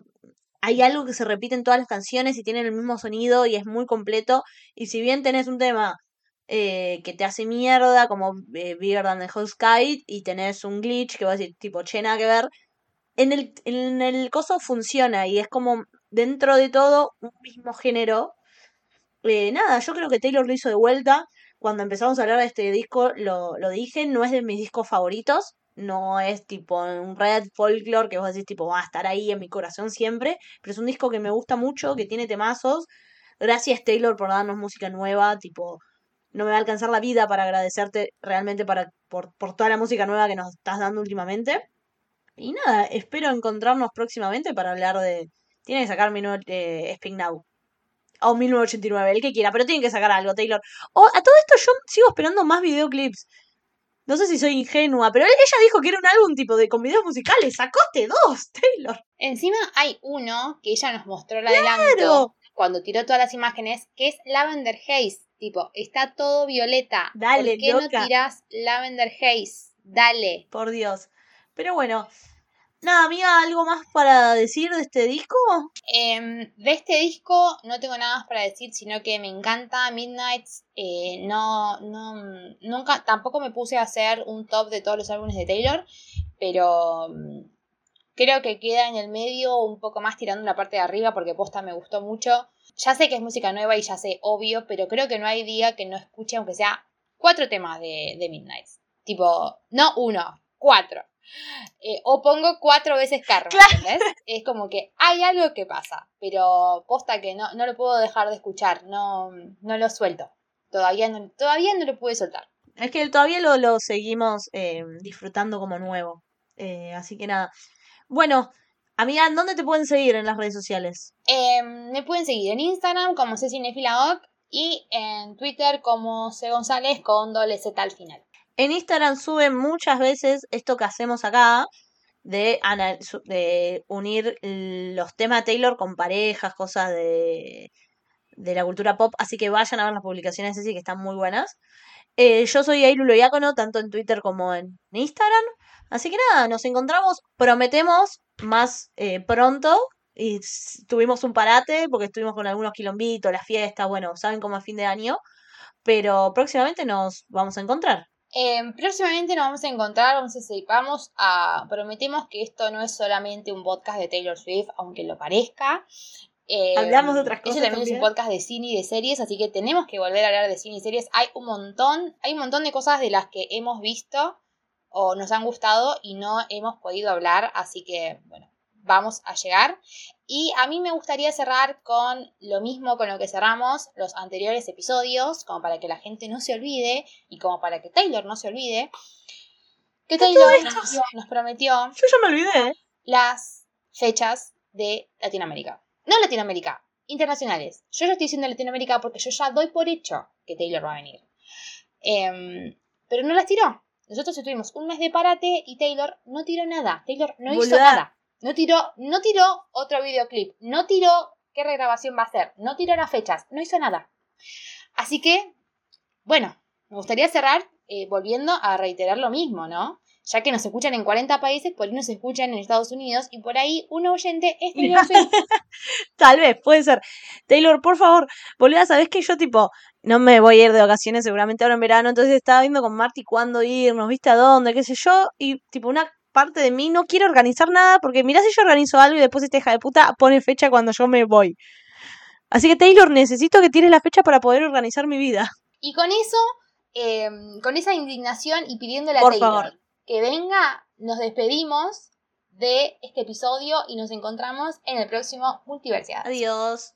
[0.61, 3.55] Hay algo que se repite en todas las canciones y tienen el mismo sonido y
[3.55, 4.43] es muy completo.
[4.75, 5.97] Y si bien tenés un tema
[6.47, 10.81] eh, que te hace mierda, como eh, Bigger Than the Whole Sky, y tenés un
[10.81, 12.47] glitch que va a decir, tipo, che, nada que ver,
[13.15, 18.33] en el, en el coso funciona y es como dentro de todo un mismo género.
[19.23, 21.25] Eh, nada, yo creo que Taylor lo hizo de vuelta.
[21.59, 24.87] Cuando empezamos a hablar de este disco, lo, lo dije, no es de mis discos
[24.87, 25.55] favoritos.
[25.75, 29.39] No es tipo un red folklore que vos decís tipo va a estar ahí en
[29.39, 30.37] mi corazón siempre.
[30.61, 32.85] Pero es un disco que me gusta mucho, que tiene temazos.
[33.39, 35.79] Gracias Taylor por darnos música nueva, tipo,
[36.31, 39.77] no me va a alcanzar la vida para agradecerte realmente para, por, por toda la
[39.77, 41.61] música nueva que nos estás dando últimamente.
[42.35, 45.29] Y nada, espero encontrarnos próximamente para hablar de.
[45.63, 47.45] Tiene que sacar mi nuevo eh, Now.
[48.23, 50.61] O 1989, el que quiera, pero tienen que sacar algo, Taylor.
[50.93, 53.27] O a todo esto yo sigo esperando más videoclips.
[54.05, 56.81] No sé si soy ingenua, pero ella dijo que era un álbum tipo de con
[56.81, 57.55] videos musicales.
[57.55, 58.99] Sacoste dos, Taylor.
[59.17, 62.35] Encima hay uno que ella nos mostró el adelanto Claro.
[62.53, 65.19] cuando tiró todas las imágenes, que es Lavender Haze.
[65.37, 67.11] Tipo, está todo violeta.
[67.15, 67.99] Dale, ¿Por qué loca.
[67.99, 69.71] no tirás Lavender Haze?
[69.83, 70.47] Dale.
[70.51, 71.09] Por Dios.
[71.53, 72.07] Pero bueno.
[72.83, 75.37] Nada, amiga, ¿algo más para decir de este disco?
[75.87, 80.65] Em, de este disco no tengo nada más para decir, sino que me encanta Midnights.
[80.75, 82.15] eh, no, no,
[82.59, 85.85] nunca, tampoco me puse a hacer un top de todos los álbumes de Taylor,
[86.37, 87.45] pero mm,
[88.15, 91.35] creo que queda en el medio un poco más tirando la parte de arriba porque
[91.35, 92.49] posta me gustó mucho.
[92.75, 95.43] Ya sé que es música nueva y ya sé, obvio, pero creo que no hay
[95.43, 98.43] día que no escuche, aunque sea cuatro temas de, de.
[99.05, 101.05] Tipo, no uno, cuatro.
[101.79, 103.99] Eh, o pongo cuatro veces carro, ¿entendés?
[104.25, 108.29] Es como que hay algo que pasa, pero posta que no, no lo puedo dejar
[108.29, 109.31] de escuchar, no,
[109.61, 110.31] no lo suelto.
[110.71, 112.47] Todavía no, todavía no lo pude soltar.
[112.75, 116.23] Es que todavía lo, lo seguimos eh, disfrutando como nuevo.
[116.57, 117.51] Eh, así que nada.
[118.07, 118.51] Bueno,
[118.97, 121.13] amiga, ¿en ¿dónde te pueden seguir en las redes sociales?
[121.27, 127.33] Eh, me pueden seguir en Instagram como Cecinefilaoc y en Twitter como C González con
[127.33, 128.23] doble Z al final.
[128.57, 131.65] En Instagram suben muchas veces esto que hacemos acá
[132.23, 137.71] de, unir los temas Taylor con parejas, cosas de,
[138.37, 139.13] de la cultura pop.
[139.17, 141.57] Así que vayan a ver las publicaciones Ceci que están muy buenas.
[142.17, 145.43] Eh, yo soy Ailulo Diácono, tanto en Twitter como en Instagram.
[145.89, 149.77] Así que nada, nos encontramos, prometemos más eh, pronto.
[150.15, 150.39] Y
[150.87, 154.75] tuvimos un parate porque estuvimos con algunos quilombitos, las fiestas, bueno, saben cómo es fin
[154.77, 155.17] de año.
[155.83, 158.12] Pero próximamente nos vamos a encontrar.
[158.35, 162.95] Eh, próximamente nos vamos a encontrar, vamos a, vamos a, prometemos que esto no es
[162.95, 165.85] solamente un podcast de Taylor Swift, aunque lo parezca.
[166.47, 168.11] Eh, Hablamos de otras cosas Eso también, es un también.
[168.11, 170.77] podcast de cine y de series, así que tenemos que volver a hablar de cine
[170.77, 171.07] y series.
[171.13, 174.37] Hay un montón, hay un montón de cosas de las que hemos visto
[174.89, 178.49] o nos han gustado y no hemos podido hablar, así que bueno,
[178.83, 179.79] vamos a llegar.
[180.25, 184.67] Y a mí me gustaría cerrar con lo mismo con lo que cerramos los anteriores
[184.67, 188.35] episodios, como para que la gente no se olvide y como para que Taylor no
[188.35, 188.91] se olvide,
[190.07, 190.51] que Taylor
[191.13, 192.75] nos, prometió Yo ya me olvidé.
[193.03, 195.83] las fechas de Latinoamérica.
[196.05, 197.83] No Latinoamérica, internacionales.
[197.91, 200.95] Yo ya estoy diciendo Latinoamérica porque yo ya doy por hecho que Taylor va a
[200.95, 201.21] venir.
[202.01, 202.77] Em,
[203.07, 203.83] pero no las tiró.
[204.07, 207.03] Nosotros estuvimos un mes de parate y Taylor no tiró nada.
[207.07, 208.17] Taylor no hizo nada.
[208.43, 209.41] No tiró, no tiró
[209.71, 210.53] otro videoclip.
[210.59, 211.09] No tiró
[211.53, 212.51] qué regrabación va a hacer.
[212.57, 213.45] No tiró las fechas.
[213.51, 214.09] No hizo nada.
[214.95, 215.53] Así que,
[216.25, 216.53] bueno,
[216.89, 220.01] me gustaría cerrar eh, volviendo a reiterar lo mismo, ¿no?
[220.25, 223.41] Ya que nos escuchan en 40 países, por ahí nos escuchan en Estados Unidos y
[223.41, 225.31] por ahí un oyente es Taylor Swift.
[226.17, 227.01] Tal vez, puede ser.
[227.47, 228.27] Taylor, por favor,
[228.59, 229.69] boluda, ¿sabés que yo, tipo,
[230.01, 232.09] no me voy a ir de vacaciones seguramente ahora en verano?
[232.09, 234.73] Entonces estaba viendo con Marty cuándo irnos, ¿viste a dónde?
[234.73, 235.29] ¿Qué sé yo?
[235.37, 238.99] Y, tipo, una parte de mí no quiere organizar nada porque mirá si yo organizo
[238.99, 241.55] algo y después esta hija de puta pone fecha cuando yo me voy.
[242.49, 245.49] Así que, Taylor, necesito que tires la fecha para poder organizar mi vida.
[245.79, 246.37] Y con eso,
[246.93, 247.29] eh,
[247.63, 249.79] con esa indignación y pidiéndole a Taylor favor.
[250.05, 252.11] que venga, nos despedimos
[252.51, 256.27] de este episodio y nos encontramos en el próximo Multiversidad.
[256.27, 256.91] Adiós.